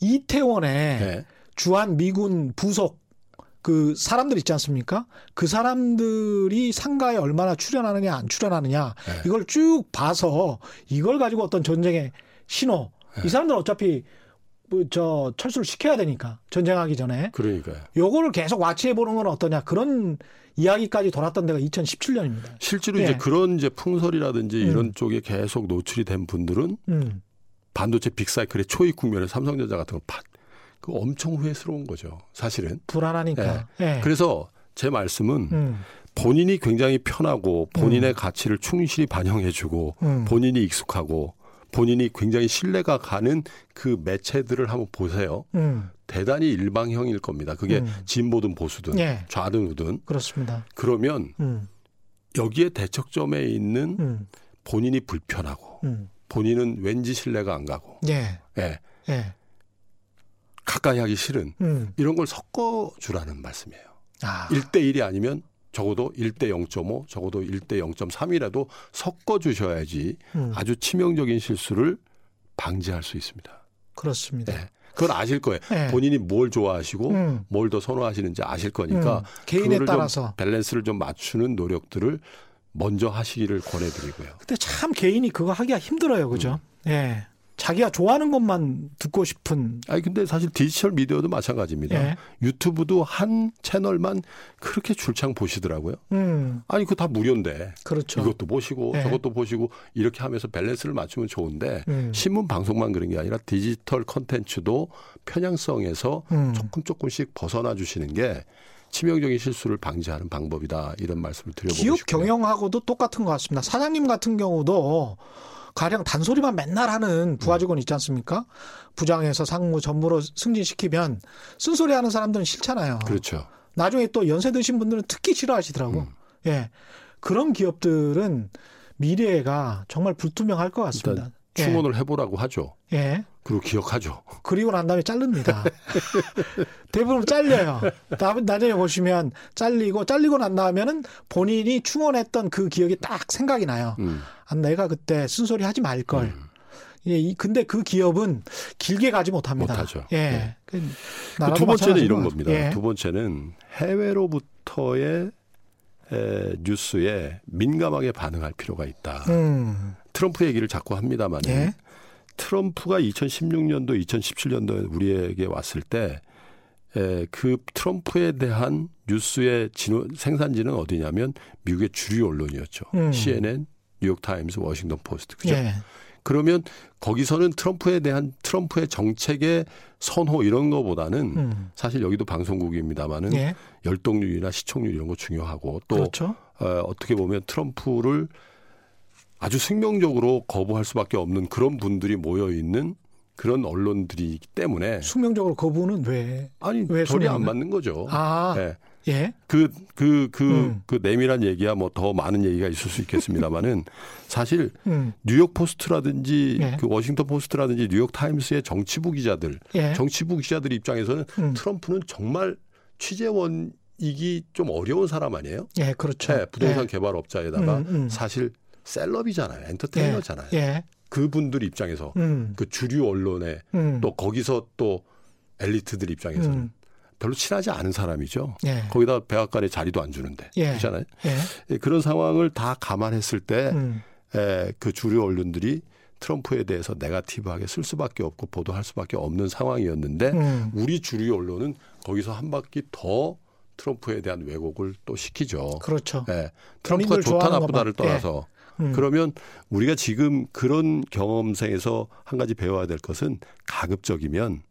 [0.00, 1.24] 이태원에 예.
[1.54, 2.98] 주한 미군 부속
[3.62, 5.06] 그 사람들 있지 않습니까?
[5.34, 9.22] 그 사람들이 상가에 얼마나 출연하느냐 안 출연하느냐 네.
[9.24, 12.12] 이걸 쭉 봐서 이걸 가지고 어떤 전쟁의
[12.46, 13.22] 신호 네.
[13.24, 14.04] 이 사람들 은 어차피
[14.68, 17.76] 뭐, 저 철수를 시켜야 되니까 전쟁하기 전에 그러니까요.
[17.96, 20.18] 요거를 계속 와치해 보는 건 어떠냐 그런
[20.56, 22.56] 이야기까지 돌았던 데가 2017년입니다.
[22.58, 23.04] 실제로 예.
[23.04, 24.70] 이제 그런 이제 풍설이라든지 음.
[24.70, 27.22] 이런 쪽에 계속 노출이 된 분들은 음.
[27.74, 30.20] 반도체 빅사이클의 초입 국면에 삼성전자 같은 걸 파,
[30.82, 32.18] 그 엄청 후회스러운 거죠.
[32.34, 32.80] 사실은.
[32.86, 33.68] 불안하니까.
[33.80, 34.00] 예.
[34.02, 35.78] 그래서 제 말씀은 음.
[36.14, 40.24] 본인이 굉장히 편하고 본인의 가치를 충실히 반영해주고 음.
[40.26, 41.34] 본인이 익숙하고
[41.70, 43.42] 본인이 굉장히 신뢰가 가는
[43.72, 45.44] 그 매체들을 한번 보세요.
[45.54, 45.88] 음.
[46.06, 47.54] 대단히 일방형일 겁니다.
[47.54, 47.86] 그게 음.
[48.04, 49.24] 진보든 보수든 예.
[49.28, 50.66] 좌든 우든 그렇습니다.
[50.74, 51.66] 그러면 음.
[52.36, 54.28] 여기에 대척점에 있는 음.
[54.64, 56.10] 본인이 불편하고 음.
[56.28, 58.40] 본인은 왠지 신뢰가 안 가고 예.
[58.58, 59.34] 예, 예.
[60.64, 61.92] 가까이 하기 싫은 음.
[61.96, 63.84] 이런 걸 섞어 주라는 말씀이에요.
[64.22, 64.48] 아.
[64.48, 70.52] 1대 1이 아니면 적어도 1대 0.5 적어도 1대 0.3이라도 섞어 주셔야지 음.
[70.54, 71.96] 아주 치명적인 실수를
[72.56, 73.50] 방지할 수 있습니다.
[73.94, 74.52] 그렇습니다.
[74.52, 74.68] 네.
[74.94, 75.58] 그건 아실 거예요.
[75.72, 75.88] 예.
[75.90, 77.44] 본인이 뭘 좋아하시고 음.
[77.48, 79.24] 뭘더 선호하시는지 아실 거니까 음.
[79.46, 80.34] 개인에 따라서.
[80.36, 82.20] 밸런스를 좀 맞추는 노력들을
[82.72, 84.28] 먼저 하시기를 권해드리고요.
[84.38, 86.28] 근데 참 개인이 그거 하기가 힘들어요.
[86.28, 86.60] 그죠?
[86.86, 86.90] 음.
[86.90, 87.26] 예.
[87.62, 91.94] 자기가 좋아하는 것만 듣고 싶은 아니 근데 사실 디지털 미디어도 마찬가지입니다.
[91.94, 92.16] 예.
[92.42, 94.22] 유튜브도 한 채널만
[94.58, 95.94] 그렇게 줄창 보시더라고요.
[96.10, 96.64] 음.
[96.66, 98.20] 아니 그거 다 무료인데 그렇죠.
[98.20, 99.04] 이것도 보시고 예.
[99.04, 102.10] 저것도 보시고 이렇게 하면서 밸런스를 맞추면 좋은데 음.
[102.12, 104.88] 신문 방송만 그런 게 아니라 디지털 컨텐츠도
[105.24, 106.52] 편향성에서 음.
[106.54, 108.44] 조금 조금씩 벗어나 주시는 게
[108.90, 112.18] 치명적인 실수를 방지하는 방법이다 이런 말씀을 드려보고 기업 싶고요.
[112.22, 113.62] 경영하고도 똑같은 것 같습니다.
[113.62, 115.16] 사장님 같은 경우도
[115.74, 118.44] 가령 단소리만 맨날 하는 부하 직원 있지 않습니까?
[118.96, 121.20] 부장에서 상무 전무로 승진시키면
[121.58, 122.98] 쓴소리 하는 사람들은 싫잖아요.
[123.06, 123.46] 그렇죠.
[123.74, 126.00] 나중에 또 연세 드신 분들은 특히 싫어하시더라고.
[126.00, 126.06] 음.
[126.46, 126.70] 예.
[127.20, 128.50] 그런 기업들은
[128.96, 131.30] 미래가 정말 불투명할 것 같습니다.
[131.54, 132.74] 충원을 해보라고 하죠.
[132.92, 132.96] 예.
[132.96, 133.24] 예.
[133.42, 134.22] 그리고 기억하죠.
[134.42, 135.64] 그리고 난 다음에 자릅니다.
[136.92, 137.80] 대부분 잘려요.
[138.18, 143.96] 나- 나중에 보시면 잘리고 잘리고 난 다음에는 본인이 충원했던 그 기억이 딱 생각이 나요.
[143.98, 144.22] 음.
[144.52, 146.32] 아, 내가 그때 쓴소리 하지 말 걸.
[147.08, 148.42] 예, 이- 근데 그 기업은
[148.78, 149.74] 길게 가지 못합니다.
[149.74, 150.06] 못하죠.
[150.12, 150.56] 예.
[151.38, 152.52] 나라도 두 번째는 이런 것 겁니다.
[152.52, 152.70] 예.
[152.70, 155.30] 두 번째는 해외로부터의
[156.12, 159.24] 에, 뉴스에 민감하게 반응할 필요가 있다.
[159.30, 159.94] 음.
[160.12, 161.72] 트럼프 얘기를 자꾸 합니다만 예.
[162.36, 166.20] 트럼프가 2016년도, 2017년도에 우리에게 왔을 때,
[166.96, 171.32] 에, 그 트럼프에 대한 뉴스의 진원, 생산지는 어디냐면
[171.64, 172.84] 미국의 주류 언론이었죠.
[172.94, 173.12] 음.
[173.12, 173.66] CNN,
[174.02, 175.36] 뉴욕타임스, 워싱턴 포스트.
[175.36, 175.54] 그죠?
[175.54, 175.74] 예.
[176.24, 176.62] 그러면
[177.00, 179.64] 거기서는 트럼프에 대한 트럼프의 정책의
[179.98, 181.70] 선호 이런 거보다는 음.
[181.74, 183.54] 사실 여기도 방송국입니다만은 예.
[183.84, 186.36] 열독률이나 시청률 이런 거 중요하고 또 그렇죠.
[186.60, 188.28] 어, 어떻게 보면 트럼프를
[189.38, 192.94] 아주 생래적으로 거부할 수밖에 없는 그런 분들이 모여 있는
[193.34, 196.50] 그런 언론들이기 때문에 숙명적으로 그분은 왜?
[196.60, 197.42] 아니 왜 절이 안?
[197.42, 198.06] 맞는 거죠.
[198.10, 198.76] 아, 예.
[199.08, 199.34] 예.
[199.46, 200.82] 그, 그, 그, 음.
[200.86, 203.84] 그 내밀한 얘기야 뭐 더 많은 얘기가 있을 수 있겠습니다만은
[204.28, 205.12] 사실 음.
[205.24, 206.76] 뉴욕 포스트라든지 예.
[206.80, 209.92] 그 워싱턴 포스트라든지 뉴욕 타임스의 정치부 기자들, 예.
[209.94, 211.54] 정치부 기자들 입장에서는 음.
[211.54, 212.56] 트럼프는 정말
[212.98, 215.68] 취재원이기 좀 어려운 사람 아니에요?
[215.80, 216.32] 예, 그렇죠.
[216.34, 216.86] 네, 부동산 예.
[216.86, 218.08] 개발업자에다가 음, 음.
[218.08, 218.52] 사실
[218.84, 219.68] 셀럽이잖아요.
[219.68, 220.48] 엔터테이너잖아요.
[220.54, 220.84] 예.
[221.08, 222.54] 그분들 입장에서 음.
[222.56, 224.00] 그 주류 언론에 음.
[224.00, 225.02] 또 거기서 또
[225.60, 226.72] 엘리트들 입장에서는 음.
[227.22, 228.56] 별로 친하지 않은 사람이죠.
[228.66, 228.82] 예.
[228.90, 230.70] 거기다 백악관에 자리도 안 주는데 예.
[230.70, 231.04] 그렇잖아요.
[231.24, 231.36] 예.
[231.70, 234.02] 예, 그런 상황을 다 감안했을 때 음.
[234.34, 235.82] 에, 그 주류 언론들이
[236.18, 240.72] 트럼프에 대해서 네가티브하게 쓸 수밖에 없고 보도할 수밖에 없는 상황이었는데 음.
[240.74, 243.36] 우리 주류 언론은 거기서 한 바퀴 더
[243.76, 245.78] 트럼프에 대한 왜곡을 또 시키죠.
[245.80, 246.24] 그렇죠.
[246.28, 246.50] 예,
[246.82, 247.92] 트럼프가 좋다 나쁘다를.
[248.00, 248.02] 예.
[248.02, 248.46] 떠나서
[248.80, 248.92] 음.
[248.92, 249.30] 그러면
[249.70, 254.62] 우리가 지금 그런 경험생에서 한 가지 배워야 될 것은 가급적이면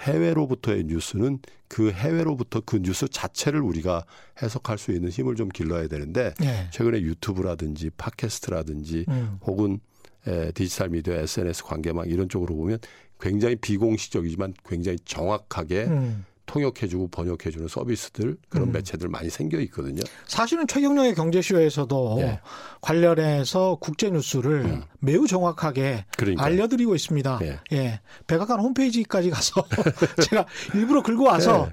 [0.00, 4.04] 해외로부터의 뉴스는 그 해외로부터 그 뉴스 자체를 우리가
[4.42, 6.68] 해석할 수 있는 힘을 좀 길러야 되는데 예.
[6.70, 9.38] 최근에 유튜브라든지 팟캐스트라든지 음.
[9.42, 9.80] 혹은
[10.26, 12.78] 에, 디지털 미디어, SNS 관계망 이런 쪽으로 보면
[13.20, 16.24] 굉장히 비공식적이지만 굉장히 정확하게 음.
[16.48, 18.72] 통역해주고 번역해주는 서비스들 그런 음.
[18.72, 20.02] 매체들 많이 생겨 있거든요.
[20.26, 22.40] 사실은 최경영의 경제쇼에서도 예.
[22.80, 24.82] 관련해서 국제 뉴스를 음.
[24.98, 27.38] 매우 정확하게 그러니까 알려드리고 있습니다.
[27.42, 27.60] 예.
[27.72, 28.00] 예.
[28.26, 29.64] 백악관 홈페이지까지 가서
[30.28, 31.72] 제가 일부러 긁고 와서 예.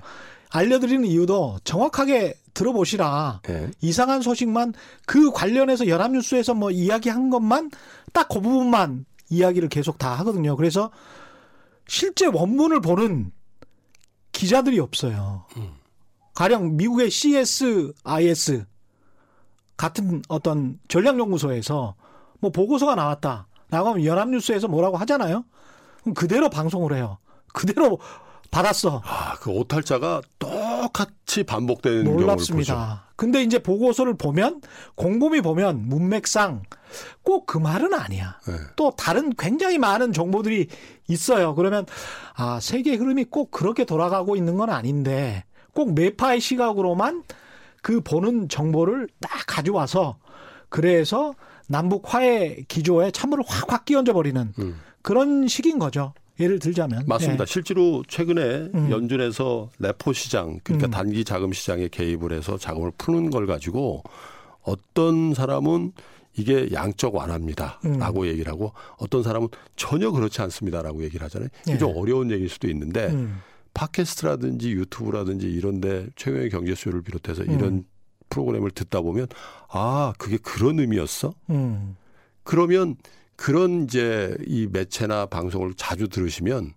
[0.50, 3.42] 알려드리는 이유도 정확하게 들어보시라.
[3.50, 3.72] 예.
[3.82, 4.74] 이상한 소식만
[5.06, 7.72] 그 관련해서 연합뉴스에서 뭐 이야기한 것만
[8.14, 10.56] 딱 그 부분만 이야기를 계속 다 하거든요.
[10.56, 10.92] 그래서
[11.88, 13.32] 실제 원문을 보는
[14.36, 15.46] 기자들이 없어요.
[16.34, 18.66] 가령 미국의 CSIS
[19.78, 21.96] 같은 어떤 전략연구소에서
[22.40, 23.48] 뭐 보고서가 나왔다.
[23.70, 25.46] 라고 하면 연합뉴스에서 뭐라고 하잖아요.
[26.02, 27.18] 그럼 그대로 방송을 해요.
[27.54, 28.00] 그대로
[28.56, 29.02] 받았어.
[29.06, 32.06] 아, 그 오탈자가 똑같이 반복되는.
[32.06, 33.06] 놀랍습니다.
[33.18, 34.62] 근데 이제 보고서를 보면
[34.96, 36.64] 곰곰이 보면 문맥상
[37.24, 38.40] 꼭 그 말은 아니야.
[38.48, 38.54] 네.
[38.76, 40.68] 또 다른 굉장히 많은 정보들이
[41.08, 41.56] 있어요.
[41.56, 41.86] 그러면
[42.36, 45.44] 아 세계 흐름이 꼭 그렇게 돌아가고 있는 건 아닌데
[45.74, 47.24] 꼭 매파의 시각으로만
[47.82, 50.18] 그 보는 정보를 딱 가져와서
[50.70, 51.34] 그래서
[51.68, 54.80] 남북 화해 기조에 찬물을 확확 끼얹어 버리는 음.
[55.02, 56.14] 그런 식인 거죠.
[56.40, 57.44] 예를 들자면 맞습니다.
[57.44, 57.46] 예.
[57.46, 58.42] 실제로 최근에
[58.74, 58.92] 음.
[58.92, 60.92] 연준에서 레포 시장 그러니까 음.
[60.92, 64.04] 단기 자금 시장에 개입을 해서 자금을 푸는 걸 가지고
[64.62, 65.94] 어떤 사람은
[66.38, 68.28] 이게 양적 완화입니다라고 음.
[68.28, 71.50] 얘기를 하고 어떤 사람은 전혀 그렇지 않습니다라고 얘기를 하잖아요.
[71.64, 71.78] 이게 예.
[71.78, 73.40] 좀 어려운 얘기일 수도 있는데 음.
[73.74, 77.52] 팟캐스트라든지 유튜브라든지 이런데 최경의 경제쇼를 비롯해서 음.
[77.52, 77.86] 이런
[78.30, 79.28] 프로그램을 듣다 보면
[79.70, 81.34] 아 그게 그런 의미였어?
[81.52, 81.96] 음.
[82.44, 82.96] 그러면
[83.36, 86.74] 그런 이제 이 매체나 방송을 자주 들으시면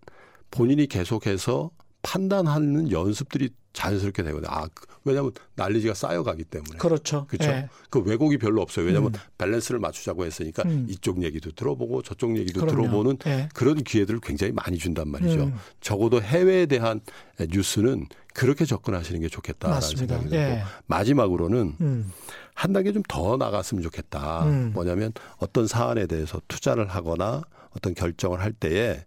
[0.51, 1.71] 본인이 계속해서
[2.03, 4.51] 판단하는 연습들이 자연스럽게 되거든요.
[4.51, 6.79] 아, 그- 왜냐하면 난리지가 쌓여가기 때문에.
[6.79, 7.27] 그렇죠.
[7.29, 7.51] 그렇죠.
[7.51, 7.69] 예.
[7.91, 8.87] 그 왜곡이 별로 없어요.
[8.87, 9.21] 왜냐하면 음.
[9.39, 10.87] 밸런스를 맞추자고 했으니까 음.
[10.89, 12.83] 이쪽 얘기도 들어보고 저쪽 얘기도 그럼요.
[12.83, 13.49] 들어보는 예.
[13.55, 15.45] 그런 기회들을 굉장히 많이 준단 말이죠.
[15.45, 15.55] 음.
[15.81, 17.01] 적어도 해외에 대한
[17.41, 18.07] 뉴스는
[18.39, 20.15] 그렇게 접근하시는 게 좋겠다라는 맞습니다.
[20.15, 20.63] 생각이 들고 예.
[20.87, 22.13] 마지막으로는 음.
[22.55, 24.45] 한 단계 좀 더 나갔으면 좋겠다.
[24.45, 24.71] 음.
[24.75, 29.05] 뭐냐면 어떤 사안에 대해서 투자를 하거나 어떤 결정을 할 때에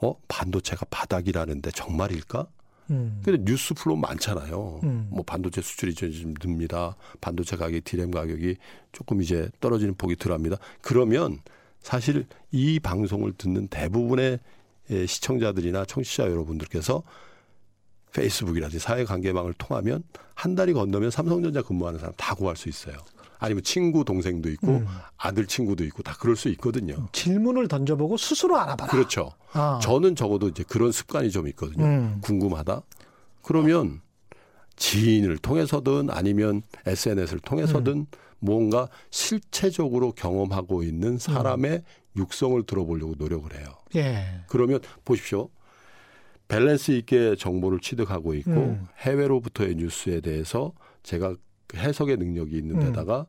[0.00, 2.46] 어 반도체가 바닥이라는데 정말일까?
[2.90, 3.20] 음.
[3.24, 4.80] 근데 뉴스 플로 많잖아요.
[4.82, 5.08] 음.
[5.10, 6.96] 뭐 반도체 수출이 좀 듭니다.
[7.20, 8.56] 반도체 가격, 디램 가격이
[8.90, 10.56] 조금 이제 떨어지는 폭이 들어갑니다.
[10.80, 11.38] 그러면
[11.80, 14.40] 사실 이 방송을 듣는 대부분의
[14.90, 17.02] 예, 시청자들이나 청취자 여러분들께서
[18.12, 20.02] 페이스북이라든지 사회관계망을 통하면
[20.34, 22.96] 한 달이 건너면 삼성전자 근무하는 사람 다 구할 수 있어요.
[23.38, 24.86] 아니면 친구 동생도 있고 음.
[25.16, 27.08] 아들 친구도 있고 다 그럴 수 있거든요.
[27.10, 28.90] 질문을 던져보고 스스로 알아봐라.
[28.90, 29.32] 그렇죠.
[29.52, 29.80] 아.
[29.82, 31.84] 저는 적어도 이제 그런 습관이 좀 있거든요.
[31.84, 32.20] 음.
[32.22, 32.82] 궁금하다.
[33.42, 34.00] 그러면
[34.76, 38.06] 지인을 통해서든 아니면 SNS를 통해서든 음.
[38.38, 41.82] 뭔가 실체적으로 경험하고 있는 사람의
[42.16, 43.66] 육성을 들어보려고 노력을 해요.
[43.96, 44.42] 예.
[44.48, 45.48] 그러면 보십시오.
[46.52, 48.86] 밸런스 있게 정보를 취득하고 있고 음.
[48.98, 51.34] 해외로부터의 뉴스에 대해서 제가
[51.66, 53.26] 그 해석의 능력이 있는 데다가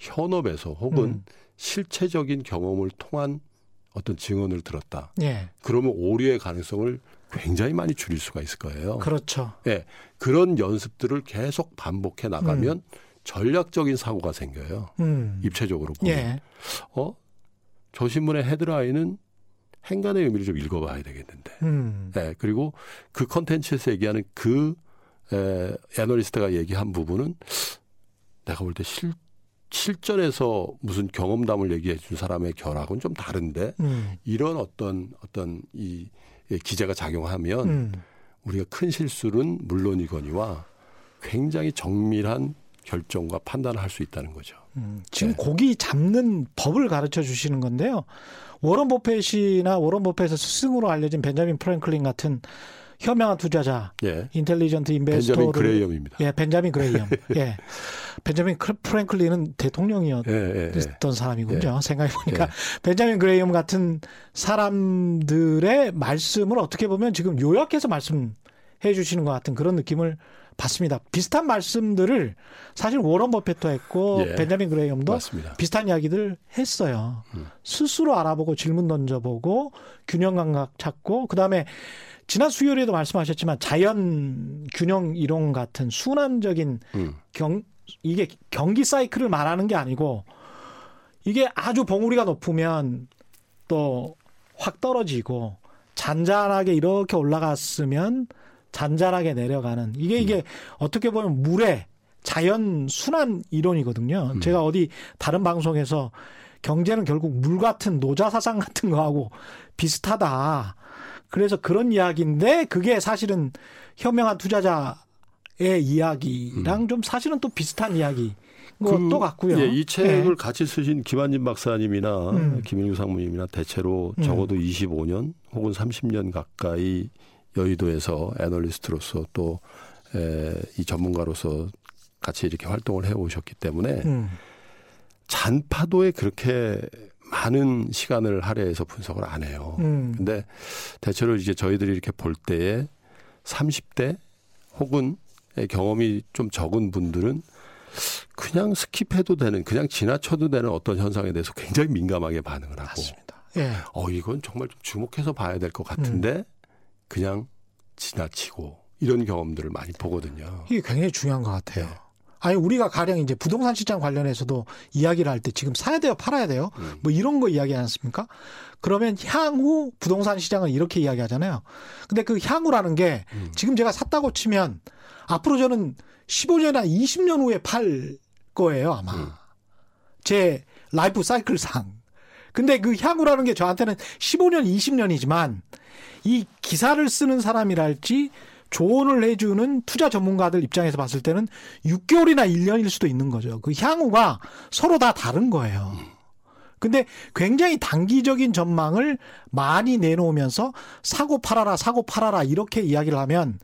[0.00, 1.24] 현업에서 혹은 음.
[1.56, 3.38] 실체적인 경험을 통한
[3.94, 5.12] 어떤 증언을 들었다.
[5.22, 5.50] 예.
[5.62, 6.98] 그러면 오류의 가능성을
[7.30, 8.98] 굉장히 많이 줄일 수가 있을 거예요.
[8.98, 9.52] 그렇죠.
[9.68, 9.84] 예.
[10.18, 12.82] 그런 연습들을 계속 반복해 나가면
[13.22, 14.90] 전략적인 사고가 생겨요.
[14.98, 15.40] 음.
[15.44, 16.16] 입체적으로 보면.
[16.16, 16.40] 예.
[16.90, 17.14] 어?
[17.92, 19.16] 저 신문의 헤드라인은
[19.90, 21.52] 행간의 의미를 좀 읽어봐야 되겠는데.
[21.62, 22.12] 음.
[22.16, 22.34] 예.
[22.38, 22.72] 그리고
[23.12, 24.74] 그 컨텐츠에서 얘기하는 그
[25.32, 27.34] 에, 애널리스트가 얘기한 부분은
[28.44, 29.12] 내가 볼 때 실,
[29.70, 34.16] 실전에서 무슨 경험담을 얘기해 준 사람의 결하고는 좀 다른데 음.
[34.24, 36.08] 이런 어떤 어떤 이
[36.50, 37.92] 예, 기제가 작용하면 음.
[38.44, 40.66] 우리가 큰 실수는 물론이거니와
[41.22, 42.54] 굉장히 정밀한
[42.84, 44.56] 결정과 판단을 할 수 있다는 거죠.
[44.76, 45.02] 음.
[45.10, 45.36] 지금 네.
[45.38, 48.04] 고기 잡는 법을 가르쳐 주시는 건데요.
[48.60, 52.40] 워런 버펫이나 워런 버펫의 스승으로 알려진 벤자민 프랭클린 같은
[52.98, 54.28] 현명한 투자자, 예.
[54.32, 56.16] intelligent investor를 벤자민 그레이엄입니다.
[56.20, 57.08] 예, 벤자민 그레이엄.
[57.36, 57.56] 예.
[58.22, 61.12] 벤자민 프랭클린은 대통령이었던 예, 예, 예.
[61.12, 61.80] 사람이군요.
[61.82, 62.48] 생각해 보니까
[62.82, 64.00] 벤자민 그레이엄 같은
[64.32, 70.16] 사람들의 말씀을 어떻게 보면 지금 요약해서 말씀해 주시는 것 같은 그런 느낌을
[70.56, 71.00] 받습니다.
[71.12, 72.34] 비슷한 말씀들을
[72.74, 74.34] 사실 워런 버핏도 했고 예.
[74.34, 75.54] 벤자민 그레이엄도 맞습니다.
[75.54, 77.24] 비슷한 이야기들 했어요.
[77.34, 77.46] 음.
[77.62, 79.72] 스스로 알아보고 질문 던져보고
[80.06, 81.66] 균형 감각 찾고 그다음에
[82.26, 87.14] 지난 수요일에도 말씀하셨지만 자연 균형 이론 같은 순환적인 음.
[87.32, 87.62] 경
[88.02, 90.24] 이게 경기 사이클을 말하는 게 아니고
[91.24, 93.08] 이게 아주 봉우리가 높으면
[93.68, 94.16] 또
[94.56, 95.56] 확 떨어지고
[95.94, 98.26] 잔잔하게 이렇게 올라갔으면
[98.74, 100.42] 잔잔하게 내려가는 이게 이게
[100.78, 101.86] 어떻게 보면 물의
[102.22, 104.40] 자연 순환 이론이거든요.
[104.40, 106.10] 제가 어디 다른 방송에서
[106.62, 109.30] 경제는 결국 물 같은 노자 사상 같은 거하고
[109.76, 110.74] 비슷하다.
[111.30, 113.52] 그래서 그런 이야기인데 그게 사실은
[113.96, 118.34] 현명한 투자자의 이야기랑 좀 사실은 또 비슷한 이야기.
[118.82, 119.58] 것도 같고요.
[119.60, 120.34] 예, 이 책을 예.
[120.34, 122.62] 같이 쓰신 김한진 박사님이나 음.
[122.66, 124.22] 김일규 상무님이나 대체로 음.
[124.22, 127.08] 적어도 25년 혹은 30년 가까이
[127.56, 129.60] 여의도에서 애널리스트로서 또
[130.78, 131.68] 이 전문가로서
[132.20, 134.30] 같이 이렇게 활동을 해 오셨기 때문에 음.
[135.26, 136.80] 잔파도에 그렇게
[137.30, 139.76] 많은 시간을 할애해서 분석을 안 해요.
[139.80, 140.14] 음.
[140.16, 140.44] 근데
[141.00, 142.86] 대체로 이제 저희들이 이렇게 볼 때에
[143.42, 144.16] 30대
[144.78, 145.16] 혹은
[145.68, 147.42] 경험이 좀 적은 분들은
[148.36, 153.42] 그냥 skip해도 되는, 그냥 지나쳐도 되는 어떤 현상에 대해서 굉장히 민감하게 반응을 하고, 맞습니다.
[153.56, 153.72] 예.
[153.92, 156.44] 어, 이건 정말 좀 주목해서 봐야 될 것 같은데,
[157.14, 157.46] 그냥
[157.94, 160.64] 지나치고 이런 경험들을 많이 보거든요.
[160.68, 161.86] 이게 굉장히 중요한 것 같아요.
[161.86, 161.94] 네.
[162.40, 166.70] 아니 우리가 가령 이제 부동산 시장 관련해서도 이야기를 할 때 지금 사야 돼요, 팔아야 돼요,
[166.78, 166.98] 음.
[167.04, 168.26] 뭐 이런 거 이야기하지 않습니까?
[168.80, 171.62] 그러면 향후 부동산 시장은 이렇게 이야기하잖아요.
[172.08, 173.52] 근데 그 향후라는 게 음.
[173.54, 174.80] 지금 제가 샀다고 치면
[175.28, 175.94] 앞으로 저는
[176.26, 178.18] 15년이나 20년 후에 팔
[178.56, 179.12] 거예요, 아마.
[179.14, 179.30] 음.
[180.24, 181.94] 제 라이프 사이클상.
[182.52, 185.60] 근데 그 향후라는 게 저한테는 15년, 20년이지만
[186.24, 188.30] 이 기사를 쓰는 사람이랄지
[188.70, 191.46] 조언을 해주는 투자 전문가들 입장에서 봤을 때는
[191.86, 193.60] 6개월이나 1년일 수도 있는 거죠.
[193.60, 194.40] 그 향후가
[194.70, 195.96] 서로 다 다른 거예요.
[196.80, 199.16] 근데 굉장히 단기적인 전망을
[199.50, 200.72] 많이 내놓으면서
[201.02, 203.58] 사고 팔아라, 사고 팔아라 이렇게 이야기를 하면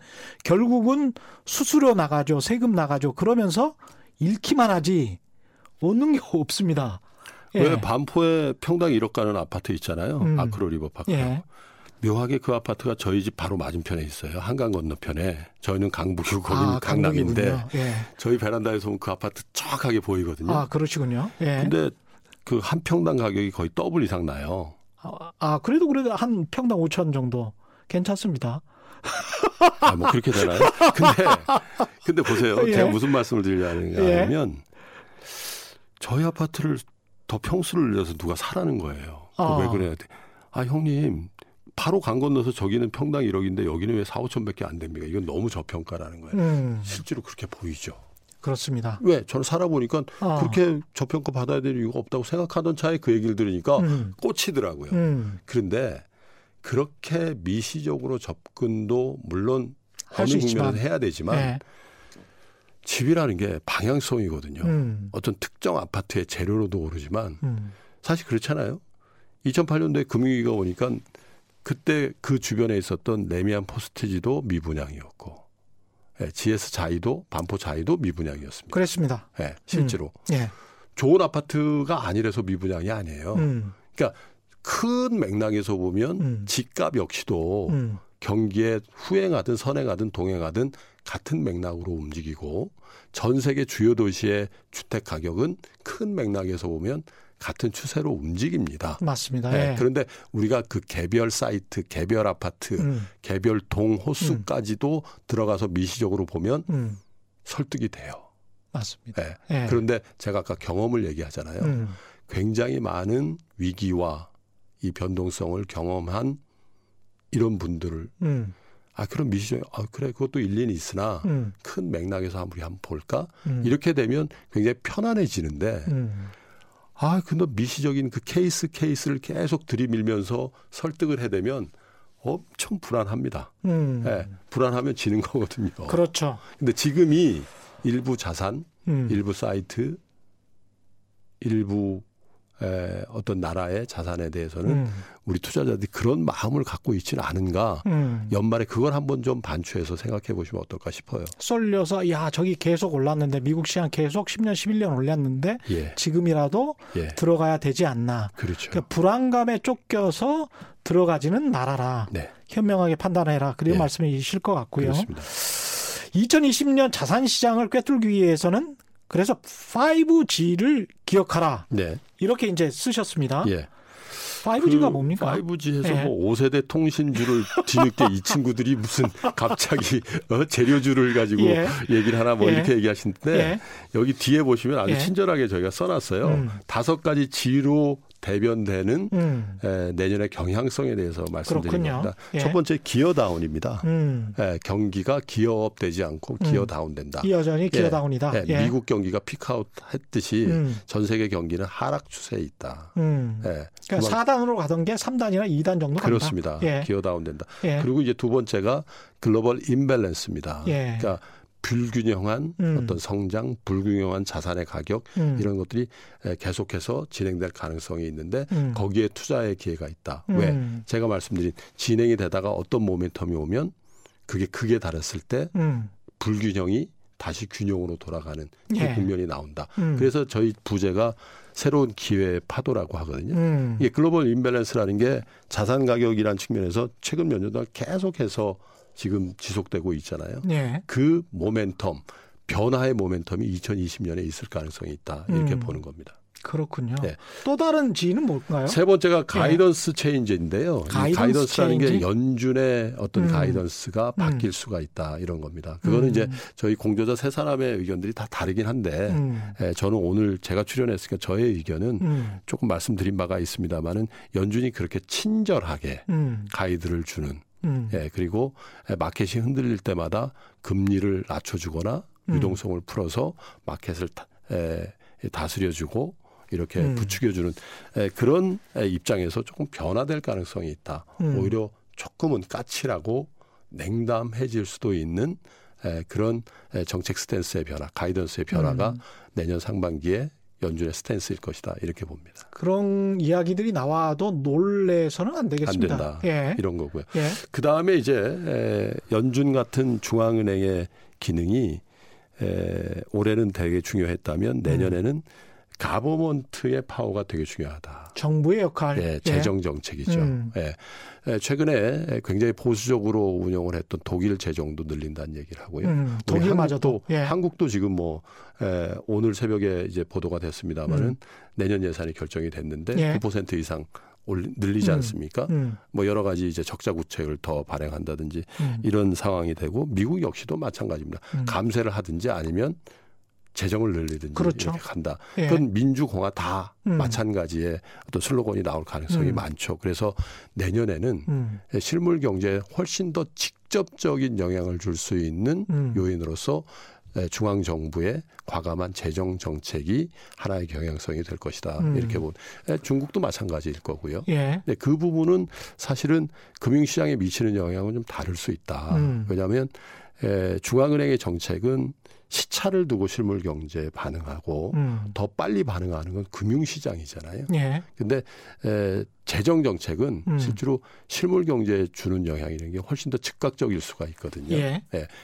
[0.45, 1.13] 결국은
[1.45, 3.13] 수수료 나가죠, 세금 나가죠.
[3.13, 3.75] 그러면서
[4.21, 5.19] 잃기만 하지
[5.83, 7.01] 얻는 게 없습니다.
[7.57, 7.61] 예.
[7.61, 10.19] 왜 반포에 평당 1억 가는 아파트 있잖아요.
[10.19, 10.39] 음.
[10.39, 11.11] 아크로 리버파크.
[11.13, 11.43] 예.
[12.03, 14.39] 묘하게 그 아파트가 저희 집 바로 맞은편에 있어요.
[14.39, 15.39] 한강 건너편에.
[15.61, 17.65] 저희는 강북이고 거기는 아, 강남인데.
[17.75, 17.93] 예.
[18.17, 20.53] 저희 베란다에서 보면 그 아파트 정확하게 보이거든요.
[20.53, 21.31] 아, 그러시군요.
[21.43, 21.61] 예.
[21.69, 21.91] 근데
[22.45, 24.75] 그 한 평당 가격이 거의 더블 이상 나요.
[25.03, 27.53] 아, 아, 그래도 그래도 한 평당 5천 정도
[27.89, 28.61] 괜찮습니다.
[29.81, 30.59] 아, 뭐 그렇게 되나요?
[30.95, 31.25] 근데
[32.05, 32.57] 근데 보세요.
[32.67, 32.73] 예.
[32.73, 34.21] 제가 무슨 말씀을 드리려는가 예.
[34.21, 34.57] 하면
[35.99, 36.79] 저희 아파트를
[37.27, 39.29] 더 평수를 늘려서 누가 사라는 거예요.
[39.33, 39.59] 그거 아.
[39.59, 40.07] 왜 그래야 돼?
[40.51, 41.29] 아, 형님.
[41.77, 45.07] 바로 강 건너서 저기는 평당 1억인데 여기는 왜 4, 5천밖에 안 됩니까?
[45.07, 46.37] 이건 너무 저평가라는 거예요.
[46.37, 47.93] 음, 실제로 그렇게 보이죠.
[48.41, 48.99] 그렇습니다.
[49.03, 49.25] 왜?
[49.27, 50.39] 저는 살아보니까 아.
[50.39, 54.13] 그렇게 저평가 받아야 될 이유가 없다고 생각하던 차에 그 얘기를 들으니까 음.
[54.21, 54.93] 꽂히더라고요.
[54.93, 56.03] 음, 그런데
[56.63, 59.75] 그렇게 미시적으로 접근도 물론
[60.07, 60.39] 할 어느.
[60.39, 61.59] 국면에서 해야 되지만 예.
[62.85, 64.63] 집이라는 게 방향성이거든요.
[64.63, 68.81] 음, 어떤 특정 아파트의 재료로도 오르지만 음, 사실 그렇잖아요.
[69.47, 70.91] 2008년도에 금융위기가 오니까
[71.63, 75.41] 그때 그 주변에 있었던 레미안 포스트지도 미분양이었고
[76.23, 78.75] 예, GS 자이도 반포 자이도 미분양이었습니다.
[78.75, 79.29] 그랬습니다.
[79.41, 80.51] 예, 실제로 예.
[80.95, 83.35] 좋은 아파트가 아니라서 미분양이 아니에요.
[83.35, 84.19] 음, 그러니까
[84.63, 86.45] 큰 맥락에서 보면 음.
[86.47, 90.73] 집값 역시도 음, 경기에 후행하든 선행하든 동행하든
[91.05, 92.71] 같은 맥락으로 움직이고
[93.13, 97.03] 전 세계 주요 도시의 주택 가격은 큰 맥락에서 보면
[97.41, 98.99] 같은 추세로 움직입니다.
[99.01, 99.51] 맞습니다.
[99.51, 99.75] 네, 예.
[99.77, 106.99] 그런데 우리가 그 개별 사이트, 개별 아파트, 음, 개별 동 호수까지도 들어가서 미시적으로 보면 음,
[107.45, 108.13] 설득이 돼요.
[108.73, 109.23] 맞습니다.
[109.23, 109.35] 네.
[109.51, 109.67] 예.
[109.69, 111.63] 그런데 제가 아까 경험을 얘기하잖아요.
[111.63, 111.89] 음,
[112.29, 114.29] 굉장히 많은 위기와
[114.83, 116.39] 이 변동성을 경험한
[117.33, 118.55] 이런 분들을 음,
[118.95, 123.27] 아 그럼 미시적 아 그래 그것도 일리는 있으나 음, 큰 맥락에서 한번 우리 한번 볼까
[123.47, 126.29] 음, 이렇게 되면 굉장히 편안해지는데 음,
[127.03, 131.71] 아 근데 미시적인 그 케이스 케이스를 계속 들이밀면서 설득을 해대면
[132.19, 133.53] 엄청 불안합니다.
[133.65, 134.05] 음.
[134.07, 135.71] 예, 불안하면 지는 거거든요.
[135.89, 136.39] 그렇죠.
[136.59, 137.43] 근데 지금이
[137.85, 139.97] 일부 자산, 음, 일부 사이트,
[141.41, 142.03] 일부
[142.63, 144.93] 에, 어떤 나라의 자산에 대해서는 음,
[145.25, 147.83] 우리 투자자들이 그런 마음을 갖고 있지는 않은가.
[147.87, 148.29] 음.
[148.33, 151.25] 연말에 그걸 한번 좀 반추해서 생각해 보시면 어떨까 싶어요.
[151.39, 157.59] 쏠려서 야 저기 계속 올랐는데 미국 시장 계속 10년 11년 올렸는데 예, 지금이라도 예, 들어가야
[157.59, 158.31] 되지 않나.
[158.35, 158.71] 그렇죠.
[158.71, 160.49] 그러니까 불안감에 쫓겨서
[160.85, 162.09] 들어가지는 말아라.
[162.11, 163.55] 네, 현명하게 판단해라.
[163.57, 163.79] 그런 예.
[163.79, 164.93] 말씀이실 것 같고요.
[164.93, 165.23] 그렇습니다.
[166.15, 168.77] 2020년 자산 시장을 꿰뚫기 위해서는
[169.11, 171.67] 그래서 5G를 기억하라.
[171.69, 173.45] 네, 이렇게 이제 쓰셨습니다.
[173.49, 173.67] 예.
[174.45, 175.37] 5G가 그 뭡니까?
[175.37, 176.05] 5G에서 예.
[176.05, 181.67] 뭐 5세대 통신주를 뒤늦게 이 친구들이 무슨 갑자기 어, 재료주를 가지고 예.
[181.91, 182.55] 얘기를 하나 뭐 예.
[182.55, 183.61] 이렇게 얘기하시는데 예.
[183.97, 184.99] 여기 뒤에 보시면 아주 예.
[184.99, 186.29] 친절하게 저희가 써놨어요.
[186.29, 186.51] 음.
[186.69, 189.59] 다섯 가지 G로 대변되는 음.
[189.65, 191.25] 에, 내년의 경향성에 대해서.
[191.25, 192.15] 겁니다.
[192.35, 192.39] 예.
[192.39, 193.81] 첫 번째 기어다운입니다.
[193.85, 194.35] 음.
[194.39, 197.23] 예, 경기가 기어업되지 않고 기어다운된다.
[197.29, 198.33] 여전히 기어다운이다.
[198.35, 198.63] 예, 예.
[198.65, 200.77] 미국 경기가 피크아웃 했듯이 음.
[200.87, 202.93] 전 세계 경기는 하락 추세에 있다.
[202.99, 203.41] 음.
[203.45, 206.05] 예, 그러니까 그만- 4단으로 가던 게 3단이나 2단 정도 간다.
[206.07, 206.59] 그렇습니다.
[206.63, 206.83] 예.
[206.87, 207.47] 기어다운된다.
[207.65, 207.79] 예.
[207.83, 208.85] 그리고 이제 두 번째가
[209.21, 210.65] 글로벌 임밸런스입니다.
[210.69, 210.97] 예.
[211.01, 211.21] 그러니까
[211.63, 212.81] 불균형한 음.
[212.83, 215.37] 어떤 성장, 불균형한 자산의 가격 음.
[215.41, 215.87] 이런 것들이
[216.25, 218.73] 에, 계속해서 진행될 가능성이 있는데 음.
[218.75, 220.25] 거기에 투자의 기회가 있다.
[220.31, 220.39] 음.
[220.39, 220.83] 왜?
[220.87, 223.73] 제가 말씀드린 진행이 되다가 어떤 모멘텀이 오면
[224.27, 225.89] 그게 극에 달했을 때 음.
[226.19, 228.89] 불균형이 다시 균형으로 돌아가는 예.
[228.89, 229.67] 그 국면이 나온다.
[229.79, 229.97] 음.
[229.99, 231.15] 그래서 저희 부제가
[231.53, 233.35] 새로운 기회의 파도라고 하거든요.
[233.35, 233.77] 음.
[233.79, 238.57] 이게 global imbalance라는 게 자산 가격이라는 측면에서 최근 몇 년 동안 계속해서
[239.01, 240.43] 지금 지속되고 있잖아요.
[240.51, 240.83] 예.
[240.85, 242.03] 그 모멘텀,
[242.47, 245.25] 변화의 모멘텀이 2020년에 있을 가능성이 있다.
[245.31, 245.61] 이렇게 음.
[245.61, 246.21] 보는 겁니다.
[246.43, 246.97] 그렇군요.
[247.03, 247.17] 네.
[247.45, 248.67] 또 다른 지인은 뭘까요?
[248.67, 250.85] 세 번째가 guidance change인데요.
[250.85, 251.99] 이 guidance guidance 라는 change?
[251.99, 253.29] 게 연준의 어떤 음.
[253.31, 255.79] guidance가 바뀔 수가 있다 이런 겁니다.
[255.81, 256.11] 그거는 음.
[256.11, 259.41] 이제 저희 공조자 세 사람의 의견들이 다 다르긴 한데 음.
[259.63, 262.39] 예, 저는 오늘 제가 출연했으니까 저의 의견은 음.
[262.45, 266.45] 조금 말씀드린 바가 있습니다만은 연준이 그렇게 친절하게 음.
[266.53, 267.89] 가이드를 주는 음.
[267.93, 268.55] 예, 그리고
[268.89, 270.33] 예, 마켓이 흔들릴 때마다
[270.63, 272.35] 금리를 낮춰주거나 음.
[272.35, 273.35] 유동성을 풀어서
[273.65, 274.93] 마켓을 다, 에,
[275.33, 276.15] 다스려주고
[276.51, 276.95] 이렇게 음.
[276.95, 277.53] 부추겨주는
[277.97, 281.05] 에, 그런 에, 입장에서 조금 변화될 가능성이 있다.
[281.21, 281.39] 음.
[281.39, 283.29] 오히려 조금은 까칠하고
[283.69, 285.37] 냉담해질 수도 있는
[285.85, 286.43] 에, 그런
[286.75, 288.99] 에, 정책 스탠스의 변화, 가이던스의 변화가 음.
[289.35, 290.31] 내년 상반기에
[290.63, 292.33] 연준의 스탠스일 것이다 이렇게 봅니다.
[292.51, 295.97] 그런 이야기들이 나와도 놀래서는 안안 되겠습니다.
[295.97, 296.55] 된다 예.
[296.59, 297.05] 이런 거고요.
[297.17, 297.29] 예.
[297.51, 300.89] 그 다음에 이제 에, 연준 같은 중앙은행의
[301.19, 301.81] 기능이
[302.43, 305.23] 에, 올해는 되게 중요했다면 내년에는
[305.79, 308.13] 가버먼트의 파워가 되게 중요하다.
[308.15, 309.03] 정부의 역할.
[309.03, 310.19] 예, 재정 정책이죠.
[310.21, 310.53] 음.
[310.57, 310.75] 예.
[311.27, 315.87] 에, 최근에 굉장히 보수적으로 운영을 했던 독일 재정도 늘린다는 얘기를 하고요.
[315.89, 316.89] 음, 독일마저도.
[316.89, 317.19] 한국도, 예.
[317.19, 318.23] 한국도 지금 뭐
[318.63, 321.17] 에, 오늘 새벽에 이제 보도가 됐습니다마는 음.
[321.55, 323.19] 내년 예산이 결정이 됐는데 예.
[323.19, 323.85] 9% 이상
[324.27, 324.97] 올리, 늘리지 음.
[324.97, 325.47] 않습니까?
[325.51, 325.77] 음.
[325.93, 328.77] 뭐 여러 가지 이제 적자 구책을 더 발행한다든지 음.
[328.83, 331.21] 이런 상황이 되고 미국 역시도 마찬가지입니다.
[331.35, 331.45] 음.
[331.47, 332.75] 감세를 하든지 아니면
[333.55, 334.71] 재정을 늘리든지 그렇죠.
[334.71, 335.19] 이렇게 간다.
[335.39, 335.49] 예.
[335.49, 336.97] 그건 민주공화 다 음.
[336.97, 339.35] 마찬가지의 어떤 슬로건이 나올 가능성이 음.
[339.35, 339.77] 많죠.
[339.79, 340.15] 그래서
[340.55, 341.61] 내년에는 음.
[341.79, 345.95] 실물 경제에 훨씬 더 직접적인 영향을 줄 수 있는 음.
[345.97, 346.63] 요인으로서
[347.31, 351.79] 중앙 정부의 과감한 재정 정책이 하나의 경향성이 될 것이다.
[351.81, 351.97] 음.
[351.97, 352.33] 이렇게 본
[352.83, 354.23] 중국도 마찬가지일 거고요.
[354.29, 354.63] 예.
[354.65, 356.29] 근데 그 부분은 사실은
[356.61, 358.95] 금융 시장에 미치는 영향은 좀 다를 수 있다.
[358.97, 359.27] 음.
[359.29, 359.69] 왜냐하면
[360.23, 361.95] 에, 중앙은행의 정책은
[362.31, 365.11] 시차를 두고 실물 경제에 반응하고 음.
[365.13, 367.47] 더 빨리 반응하는 건 금융시장이잖아요.
[367.55, 367.83] 예.
[367.97, 368.23] 근데
[368.65, 370.39] 에, 재정 정책은 음.
[370.41, 374.57] 실제로 실물 경제에 주는 영향이라는 게 훨씬 더 즉각적일 수가 있거든요.
[374.57, 374.83] 예.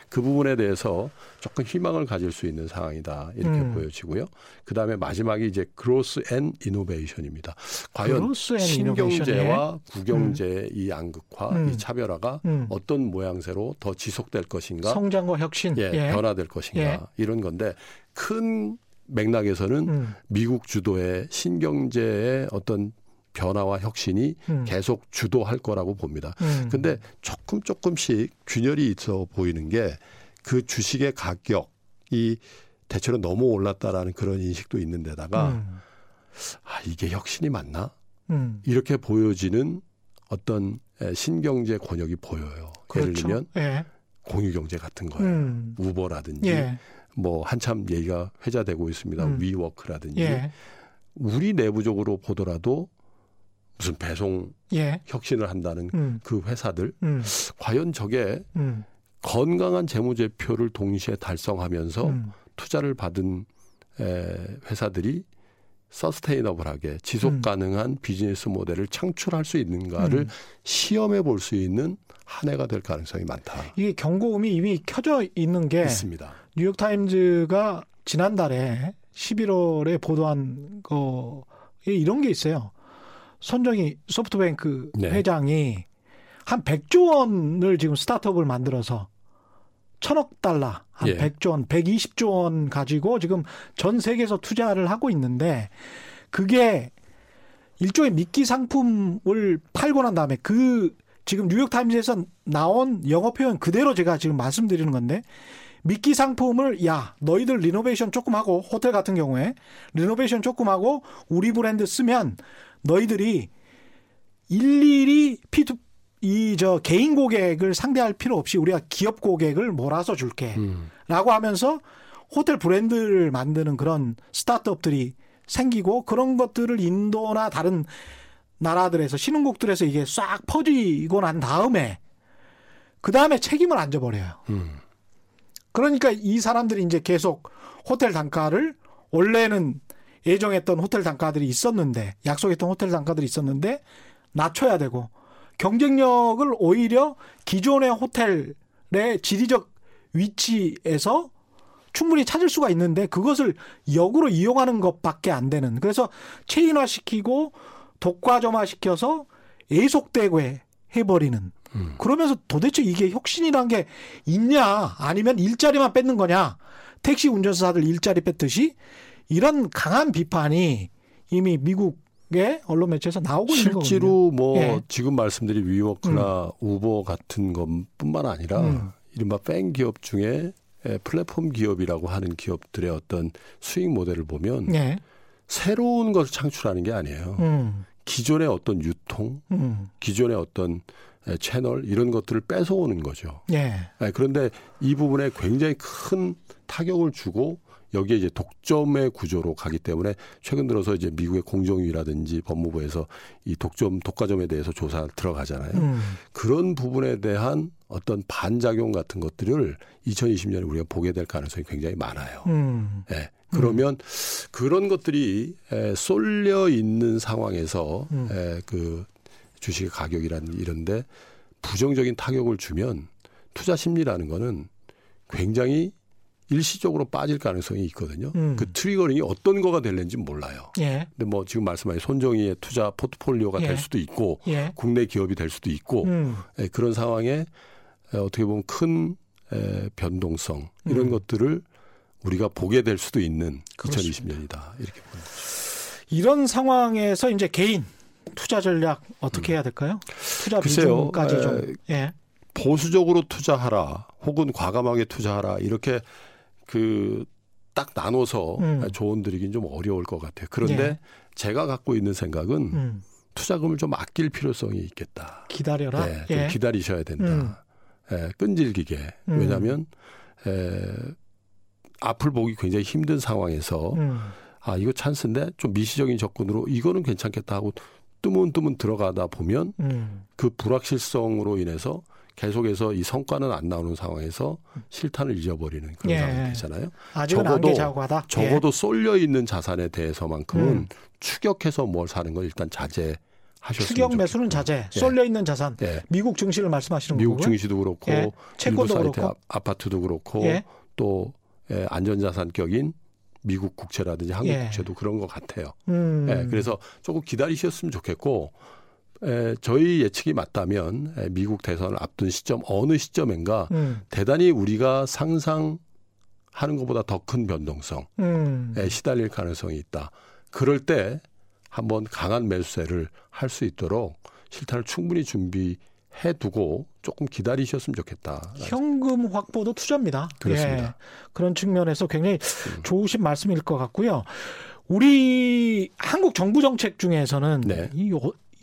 [0.09, 3.75] 그 부분에 대해서 조금 희망을 가질 수 있는 상황이다 이렇게 음.
[3.75, 4.27] 보여지고요.
[4.65, 7.57] 그 다음에 마지막이 이제 growth and innovation입니다.
[7.95, 11.71] 과연 innovation, 신경제와 구경제의 이 양극화, 음.
[11.71, 12.67] 이 차별화가 음.
[12.69, 15.77] 어떤 모양새로 더 지속될 것인가, 성장과 혁신.
[15.79, 16.13] 예, 예.
[16.13, 17.01] 변화될 것인가 예.
[17.17, 17.75] 이런 건데
[18.13, 20.15] 큰 맥락에서는 음.
[20.29, 22.93] 미국 주도의 신경제의 어떤
[23.37, 24.65] 변화와 혁신이 음.
[24.67, 26.35] 계속 주도할 거라고 봅니다.
[26.41, 26.69] 음.
[26.71, 29.97] 근데 조금 조금씩 균열이 있어 보이는 게
[30.47, 32.39] 그 주식의 가격이
[32.89, 35.81] 대체로 너무 올랐다라는 그런 인식도 있는데다가 음.
[36.63, 37.91] 아 이게 혁신이 맞나
[38.31, 38.63] 음.
[38.65, 39.81] 이렇게 보여지는
[40.31, 42.73] 어떤 에, 신경제 권역이 보여요.
[42.95, 43.23] 예를 그렇죠.
[43.23, 43.85] 들면 예.
[44.23, 45.29] 공유경제 같은 거예요.
[45.29, 45.75] 음.
[45.79, 46.79] 우버라든지 예.
[47.17, 49.25] 뭐 한참 얘기가 회자되고 있습니다.
[49.25, 49.41] 음.
[49.41, 50.53] 위워크라든지 예.
[51.17, 52.89] 우리 내부적으로 보더라도
[53.79, 55.01] 무슨 배송 예.
[55.07, 56.21] 혁신을 한다는 음.
[56.23, 57.23] 그 회사들 음.
[57.59, 58.85] 과연 저게 음.
[59.23, 62.33] 건강한 재무제표를 동시에 달성하면서 음.
[62.57, 63.45] 투자를 받은
[64.01, 64.37] 에,
[64.71, 65.25] 회사들이
[65.91, 67.43] 서스테이너블하게 지속 음.
[67.43, 70.29] 가능한 비즈니스 모델을 창출할 수 있는가를 음.
[70.65, 73.53] 시험해 볼 수 있는 한 해가 될 가능성이 많다.
[73.77, 76.33] 이게 경고음이 이미 켜져 있는 게 있습니다.
[76.57, 82.73] 뉴욕 타임즈가 지난달에 11월에 보도한 거에 이런 게 있어요.
[83.41, 85.11] 손정희 소프트뱅크 네.
[85.11, 85.85] 회장이
[86.45, 89.09] 한 100조 원을 지금 스타트업을 만들어서
[90.01, 91.17] 천억 달러, 한 예.
[91.17, 93.43] 100조 원, 120조 원 가지고 지금
[93.77, 95.69] 전 세계에서 투자를 하고 있는데
[96.31, 96.91] 그게
[97.81, 104.37] 일종의 미끼 상품을 팔고 난 다음에 그 지금 뉴욕타임즈에서 나온 영어 표현 그대로 제가 지금
[104.37, 105.23] 말씀드리는 건데
[105.83, 109.55] 미끼 상품을 야 너희들 renovation 조금 하고 호텔 같은 경우에
[109.95, 112.37] renovation 조금 하고 우리 브랜드 쓰면
[112.87, 113.49] 너희들이
[114.49, 115.77] 일일이 B to
[116.21, 120.55] C 개인 고객을 상대할 필요 없이 우리가 기업 고객을 몰아서 줄게.
[120.57, 120.91] 음.
[121.09, 121.79] 라고 하면서
[122.35, 125.15] 호텔 브랜드를 만드는 그런 스타트업들이
[125.47, 127.85] 생기고 그런 것들을 인도나 다른
[128.59, 131.99] 나라들에서 신흥국들에서 이게 싹 퍼지고 난 다음에
[133.01, 134.43] 그 다음에 책임을 안 져버려요.
[134.51, 134.79] 음.
[135.73, 137.51] 그러니까 이 사람들이 이제 계속
[137.89, 138.75] 호텔 단가를
[139.11, 139.81] 원래는
[140.27, 143.81] 예정했던 호텔 단가들이 있었는데 약속했던 호텔 단가들이 있었는데
[144.33, 145.09] 낮춰야 되고
[145.59, 149.71] 경쟁력을 오히려 기존의 호텔의 지리적
[150.13, 151.31] 위치에서
[151.93, 153.55] 충분히 찾을 수가 있는데 그것을
[153.95, 155.81] 역으로 이용하는 것밖에 안 되는.
[155.81, 156.11] 그래서
[156.47, 157.53] 체인화시키고
[158.01, 159.25] 독과점화시켜서
[159.73, 160.63] 애속되고 해-
[160.95, 161.53] 해버리는.
[161.75, 161.95] 음.
[161.99, 163.87] 그러면서 도대체 이게 혁신이란 게
[164.27, 164.95] 있냐?
[164.99, 166.59] 아니면 일자리만 뺏는 거냐?
[167.03, 168.75] 택시 운전사들 일자리 뺐듯이
[169.29, 170.91] 이런 강한 비판이
[171.31, 173.85] 이미 미국의 언론 매체에서 나오고 있는 거거든요.
[173.85, 174.81] 실제로 뭐 예.
[174.89, 178.91] 지금 말씀드린 위워크나 우버 같은 것뿐만 아니라 음.
[179.13, 180.53] 이른바 팬 기업 중에
[180.85, 184.99] 에, 플랫폼 기업이라고 하는 기업들의 어떤 수익 모델을 보면 예.
[185.49, 187.37] 새로운 것을 창출하는 게 아니에요.
[187.41, 187.85] 음.
[188.05, 189.89] 기존의 어떤 유통, 음.
[189.99, 190.81] 기존의 어떤
[191.27, 193.41] 에, 채널 이런 것들을 뺏어오는 거죠.
[193.53, 193.75] 예.
[194.01, 194.51] 예, 그런데
[194.81, 197.59] 이 부분에 굉장히 큰 타격을 주고
[197.95, 203.07] 여기에 이제 독점의 구조로 가기 때문에 최근 들어서 이제 미국의 공정위라든지 법무부에서
[203.45, 205.73] 이 독점 독과점에 대해서 조사 들어가잖아요.
[205.75, 206.01] 음.
[206.33, 209.77] 그런 부분에 대한 어떤 반작용 같은 것들을
[210.07, 212.43] 2020년에 우리가 보게 될 가능성이 굉장히 많아요.
[212.47, 213.05] 음.
[213.13, 213.31] 예.
[213.51, 213.97] 그러면
[214.51, 218.29] 그런 것들이 에, 쏠려 있는 상황에서 음.
[218.31, 219.05] 에, 그
[219.61, 221.05] 주식의 가격이라는 이런데
[221.63, 223.09] 부정적인 타격을 주면
[223.55, 224.69] 투자 심리라는 거는
[225.31, 225.93] 굉장히
[226.49, 228.31] 일시적으로 빠질 가능성이 있거든요.
[228.37, 228.57] 음.
[228.57, 230.71] 그 triggering이 어떤 거가 될는지 몰라요.
[230.81, 231.07] 예.
[231.17, 233.67] 근데 뭐 지금 말씀하신 손정의의 투자 포트폴리오가 예.
[233.69, 234.71] 될 수도 있고 예.
[234.75, 236.37] 국내 기업이 될 수도 있고 음.
[236.59, 237.31] 예, 그런 상황에
[238.15, 239.17] 에, 어떻게 보면 큰
[239.53, 241.11] 에, 변동성 이런 음.
[241.11, 241.63] 것들을
[242.25, 244.75] 우리가 보게 될 수도 있는 그렇습니다.
[244.77, 246.07] 2020년이다 이렇게 보는 거죠.
[246.11, 247.85] 이런 상황에서 이제 개인
[248.37, 249.99] 투자 전략 어떻게 해야 될까요?
[250.45, 250.63] 투자 음.
[250.63, 251.11] 글쎄요.
[251.11, 251.75] 비중까지 좀.
[251.91, 252.13] 예.
[252.55, 256.01] 보수적으로 투자하라 혹은 과감하게 투자하라 이렇게
[256.67, 257.25] 그
[257.77, 258.89] 딱 나눠서 음.
[258.91, 260.49] 조언 드리긴 좀 어려울 것 같아요.
[260.51, 260.99] 그런데 예.
[261.35, 263.03] 제가 갖고 있는 생각은 음.
[263.35, 265.45] 투자금을 좀 아낄 필요성이 있겠다.
[265.51, 266.09] 기다려라.
[266.09, 266.49] 예, 좀 예.
[266.49, 267.67] 기다리셔야 된다.
[268.11, 268.97] 예, 끈질기게.
[269.29, 269.39] 음.
[269.39, 269.85] 왜냐하면
[270.47, 270.87] 에,
[272.01, 274.19] 앞을 보기 굉장히 힘든 상황에서 음.
[274.61, 277.75] 아 이거 찬스인데 좀 미시적인 접근으로 이거는 괜찮겠다 하고
[278.23, 280.25] 뜨문뜨문 들어가다 보면 음.
[280.35, 282.03] 그 불확실성으로 인해서
[282.37, 284.59] 계속해서 이 성과는 안 나오는 상황에서
[284.91, 286.19] 실탄을 잊어버리는 그런 예.
[286.19, 286.91] 상황이 되잖아요.
[287.29, 287.71] 적어도-.
[287.71, 288.23] 예.
[288.29, 290.87] 적어도 쏠려 있는 자산에 대해서만큼은 음.
[291.19, 294.51] 추격해서 뭘 사는 걸 일단 자제하셨으면 추격 매수는.
[294.51, 294.75] 자제.
[294.95, 294.99] 예.
[295.01, 295.77] 쏠려 있는 자산.
[295.83, 296.03] 예.
[296.09, 297.45] 미국 증시를 말씀하시는 미국 거고요.
[297.45, 298.31] 증시도 그렇고 예.
[298.59, 299.29] 채권도 사이트 그렇고.
[299.29, 300.63] 아, 아파트도 그렇고 예.
[300.95, 301.33] 또
[301.71, 302.93] 예, 안전자산격인
[303.43, 304.65] 미국 국채라든지 한국 예.
[304.65, 305.73] 국채도 그런 것 같아요.
[305.89, 306.27] 음.
[306.29, 308.53] 예, 그래서 조금 기다리셨으면 좋겠고
[309.23, 314.01] 에, 저희 예측이 맞다면 에, 미국 대선을 앞둔 시점 어느 시점인가 음.
[314.11, 315.79] 대단히 우리가 상상하는
[316.79, 318.75] 것보다 더 큰 변동성에 음.
[318.89, 320.11] 시달릴 가능성이 있다.
[320.51, 321.21] 그럴 때
[321.71, 324.19] 한번 강한 매수세를 할 수 있도록
[324.51, 325.77] 실탄을 충분히 준비
[326.25, 328.55] 해 두고 조금 기다리셨으면 좋겠다.
[328.57, 330.29] 현금 확보도 투자입니다.
[330.41, 330.83] 그렇습니다.
[330.83, 330.87] 음.
[330.89, 330.95] 예.
[331.35, 332.39] 그런 측면에서 굉장히
[332.85, 334.23] 좋으신 말씀일 것 같고요.
[334.89, 337.91] 우리 한국 정부 정책 중에서는 네.
[337.93, 338.11] 이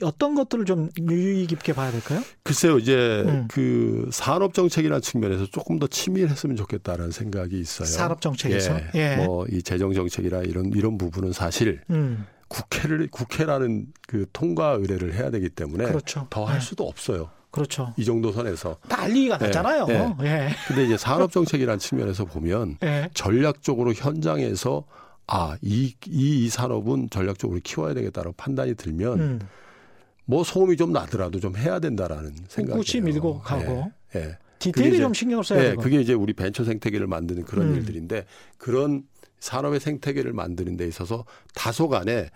[0.02, 2.22] 어- 어떤 것들을 좀 유의 깊게 봐야 될까요?
[2.44, 3.48] 글쎄요, 이제 음.
[3.50, 7.86] 그 산업 정책이라는 측면에서 조금 더 치밀했으면 좋겠다라는 생각이 있어요.
[7.88, 8.78] 산업 정책에서.
[8.96, 9.18] 예.
[9.20, 9.26] 예.
[9.26, 12.26] 뭐이 재정 정책이라 이런 이런 부분은 사실 음.
[12.48, 16.28] 국회를 국회라는 그 통과 의뢰를 해야 되기 때문에 그렇죠.
[16.30, 16.60] 더할 예.
[16.60, 17.30] 수도 없어요.
[17.52, 17.94] 그렇죠.
[17.98, 18.78] 이 정도 선에서.
[18.89, 19.46] 난리가 예.
[19.46, 19.86] 났잖아요.
[19.89, 20.26] 예.
[20.26, 20.50] 예.
[20.68, 23.10] 근데 이제 산업 정책이라는 측면에서 보면 예.
[23.14, 24.86] 전략적으로 현장에서
[25.28, 29.39] 아, 이, 이, 이 산업은 전략적으로 키워야 되겠다라고 판단이 들면 음.
[30.26, 33.92] 뭐 소음이 좀 나더라도 좀 해야 된다라는 생각이 꿋꿋이 밀고 가고.
[34.16, 34.20] 예.
[34.20, 34.38] 예.
[34.60, 35.82] 디테일이 좀 신경을 써야 네, 되고.
[35.82, 37.76] 그게 이제 우리 벤처 생태계를 만드는 그런 음.
[37.76, 38.26] 일들인데
[38.58, 39.04] 그런
[39.42, 42.30] 산업의 생태계를 만드는 데 있어서 다소간에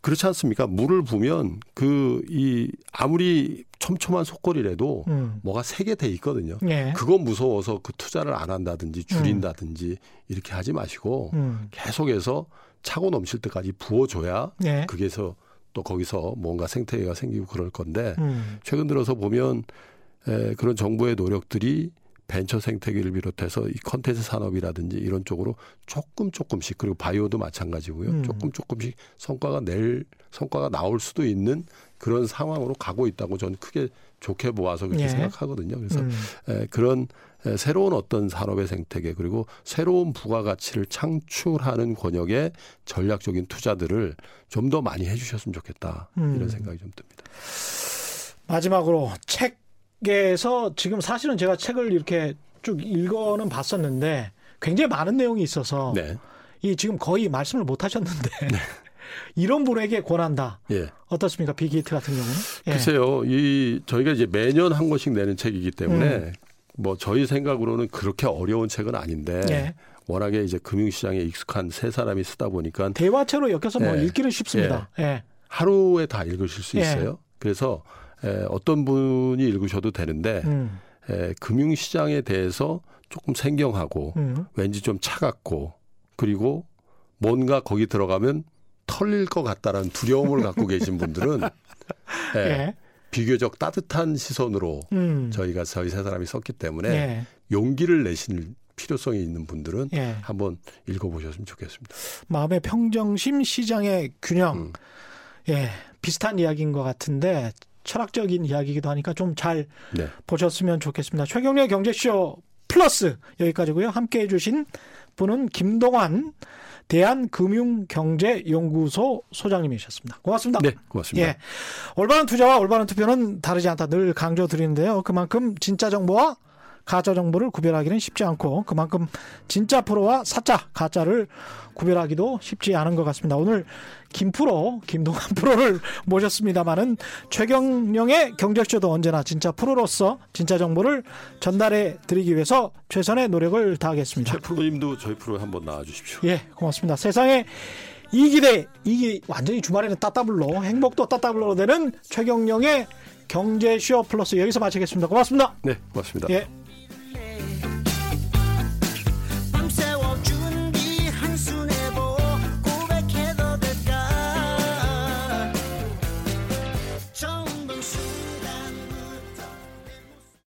[0.00, 0.66] 그렇지 않습니까?
[0.66, 5.40] 물을 부면 그 이 아무리 촘촘한 속골이라도 음.
[5.42, 6.58] 뭐가 세게 돼 있거든요.
[6.68, 6.92] 예.
[6.96, 9.98] 그건 무서워서 그 투자를 안 한다든지 줄인다든지
[10.28, 11.68] 이렇게 하지 마시고 음.
[11.70, 12.46] 계속해서
[12.82, 14.86] 차고 넘칠 때까지 부어줘야 예.
[14.88, 15.36] 그게서
[15.72, 18.58] 또 거기서 뭔가 생태계가 생기고 그럴 건데 음.
[18.62, 19.64] 최근 들어서 보면
[20.28, 21.90] 에, 그런 정부의 노력들이
[22.28, 25.56] 벤처 생태계를 비롯해서 이 컨텐츠 산업이라든지 이런 쪽으로
[25.86, 28.10] 조금 조금씩 그리고 바이오도 마찬가지고요.
[28.10, 28.22] 음.
[28.22, 31.66] 조금 조금씩 성과가 낼 성과가 나올 수도 있는
[31.98, 33.88] 그런 상황으로 가고 있다고 저는 크게
[34.20, 35.08] 좋게 보아서 그렇게 예.
[35.08, 35.76] 생각하거든요.
[35.76, 36.10] 그래서 음.
[36.48, 37.06] 에, 그런 에,
[37.56, 42.52] 새로운 어떤 산업의 생태계 그리고 새로운 부가가치를 창출하는 권역의
[42.84, 44.14] 전략적인 투자들을
[44.48, 46.36] 좀 더 많이 해주셨으면 좋겠다 음.
[46.36, 47.22] 이런 생각이 좀 듭니다.
[48.46, 56.16] 마지막으로 책에서 지금 사실은 제가 책을 이렇게 쭉 읽어는 봤었는데 굉장히 많은 내용이 있어서 네,
[56.62, 58.30] 이 지금 거의 말씀을 못 하셨는데
[59.34, 60.60] 이런 분에게 권한다.
[60.70, 60.88] 예.
[61.08, 61.52] 어떻습니까?
[61.52, 62.34] 비게이트 같은 경우는?
[62.68, 62.72] 예.
[62.72, 66.32] 글쎄요, 이 저희가 이제 매년 한 권씩 내는 책이기 때문에 음.
[66.78, 69.74] 뭐 저희 생각으로는 그렇게 어려운 책은 아닌데 예.
[70.06, 74.04] 워낙에 이제 금융시장에 익숙한 세 사람이 쓰다 보니까 대화체로 엮여서 뭐 예.
[74.04, 74.88] 읽기는 쉽습니다.
[74.98, 75.22] 예.
[75.48, 76.82] 하루에 다 읽으실 수 예.
[76.82, 77.18] 있어요.
[77.38, 77.82] 그래서
[78.24, 80.78] 에, 어떤 분이 읽으셔도 되는데 음.
[81.10, 84.46] 에, 금융시장에 대해서 조금 생경하고 음.
[84.54, 85.74] 왠지 좀 차갑고
[86.16, 86.64] 그리고
[87.18, 88.44] 뭔가 거기 들어가면
[88.86, 91.40] 털릴 것 같다라는 두려움을 갖고 계신 분들은
[92.36, 92.74] 예, 예.
[93.12, 95.30] 비교적 따뜻한 시선으로 음.
[95.30, 97.26] 저희가 저희 세 사람이 썼기 때문에 예.
[97.52, 100.16] 용기를 내실 필요성이 있는 분들은 예.
[100.22, 100.56] 한번
[100.88, 101.94] 읽어보셨으면 좋겠습니다.
[102.26, 104.56] 마음의 평정심, 시장의 균형.
[104.56, 104.72] 음.
[105.50, 105.68] 예.
[106.00, 107.52] 비슷한 이야기인 것 같은데
[107.84, 110.08] 철학적인 이야기이기도 하니까 좀잘 네.
[110.26, 111.26] 보셨으면 좋겠습니다.
[111.26, 113.90] 최경련의 경제쇼 플러스 여기까지고요.
[113.90, 114.64] 함께 해 주신
[115.16, 116.32] 분은 김동환
[116.88, 120.18] 대한금융경제연구소 소장님이셨습니다.
[120.22, 120.60] 고맙습니다.
[120.62, 121.28] 네, 고맙습니다.
[121.28, 121.36] 예.
[121.96, 125.02] 올바른 투자와 올바른 투표는 다르지 않다 늘 강조드리는데요.
[125.02, 126.36] 그만큼 진짜 정보와
[126.84, 129.06] 가짜 정보를 구별하기는 쉽지 않고 그만큼
[129.48, 131.28] 진짜 프로와 사짜 가짜를
[131.74, 133.36] 구별하기도 쉽지 않은 것 같습니다.
[133.36, 133.64] 오늘
[134.12, 136.96] 김프로 김동환 프로를 모셨습니다마는
[137.30, 141.02] 최경영의 경제쇼도 언제나 진짜 프로로서 진짜 정보를
[141.40, 144.32] 전달해 드리기 위해서 최선의 노력을 다하겠습니다.
[144.32, 146.20] 최 프로님도 저희 프로에 한번 나와 주십시오.
[146.24, 146.96] 예, 고맙습니다.
[146.96, 147.44] 세상에
[148.12, 152.86] 이기대 이기 완전히 주말에는 따따블로 행복도 따따블로 되는 최경영의
[153.28, 155.08] 경제쇼 플러스 여기서 마치겠습니다.
[155.08, 155.54] 고맙습니다.
[155.62, 156.28] 네, 고맙습니다.
[156.30, 156.61] 예.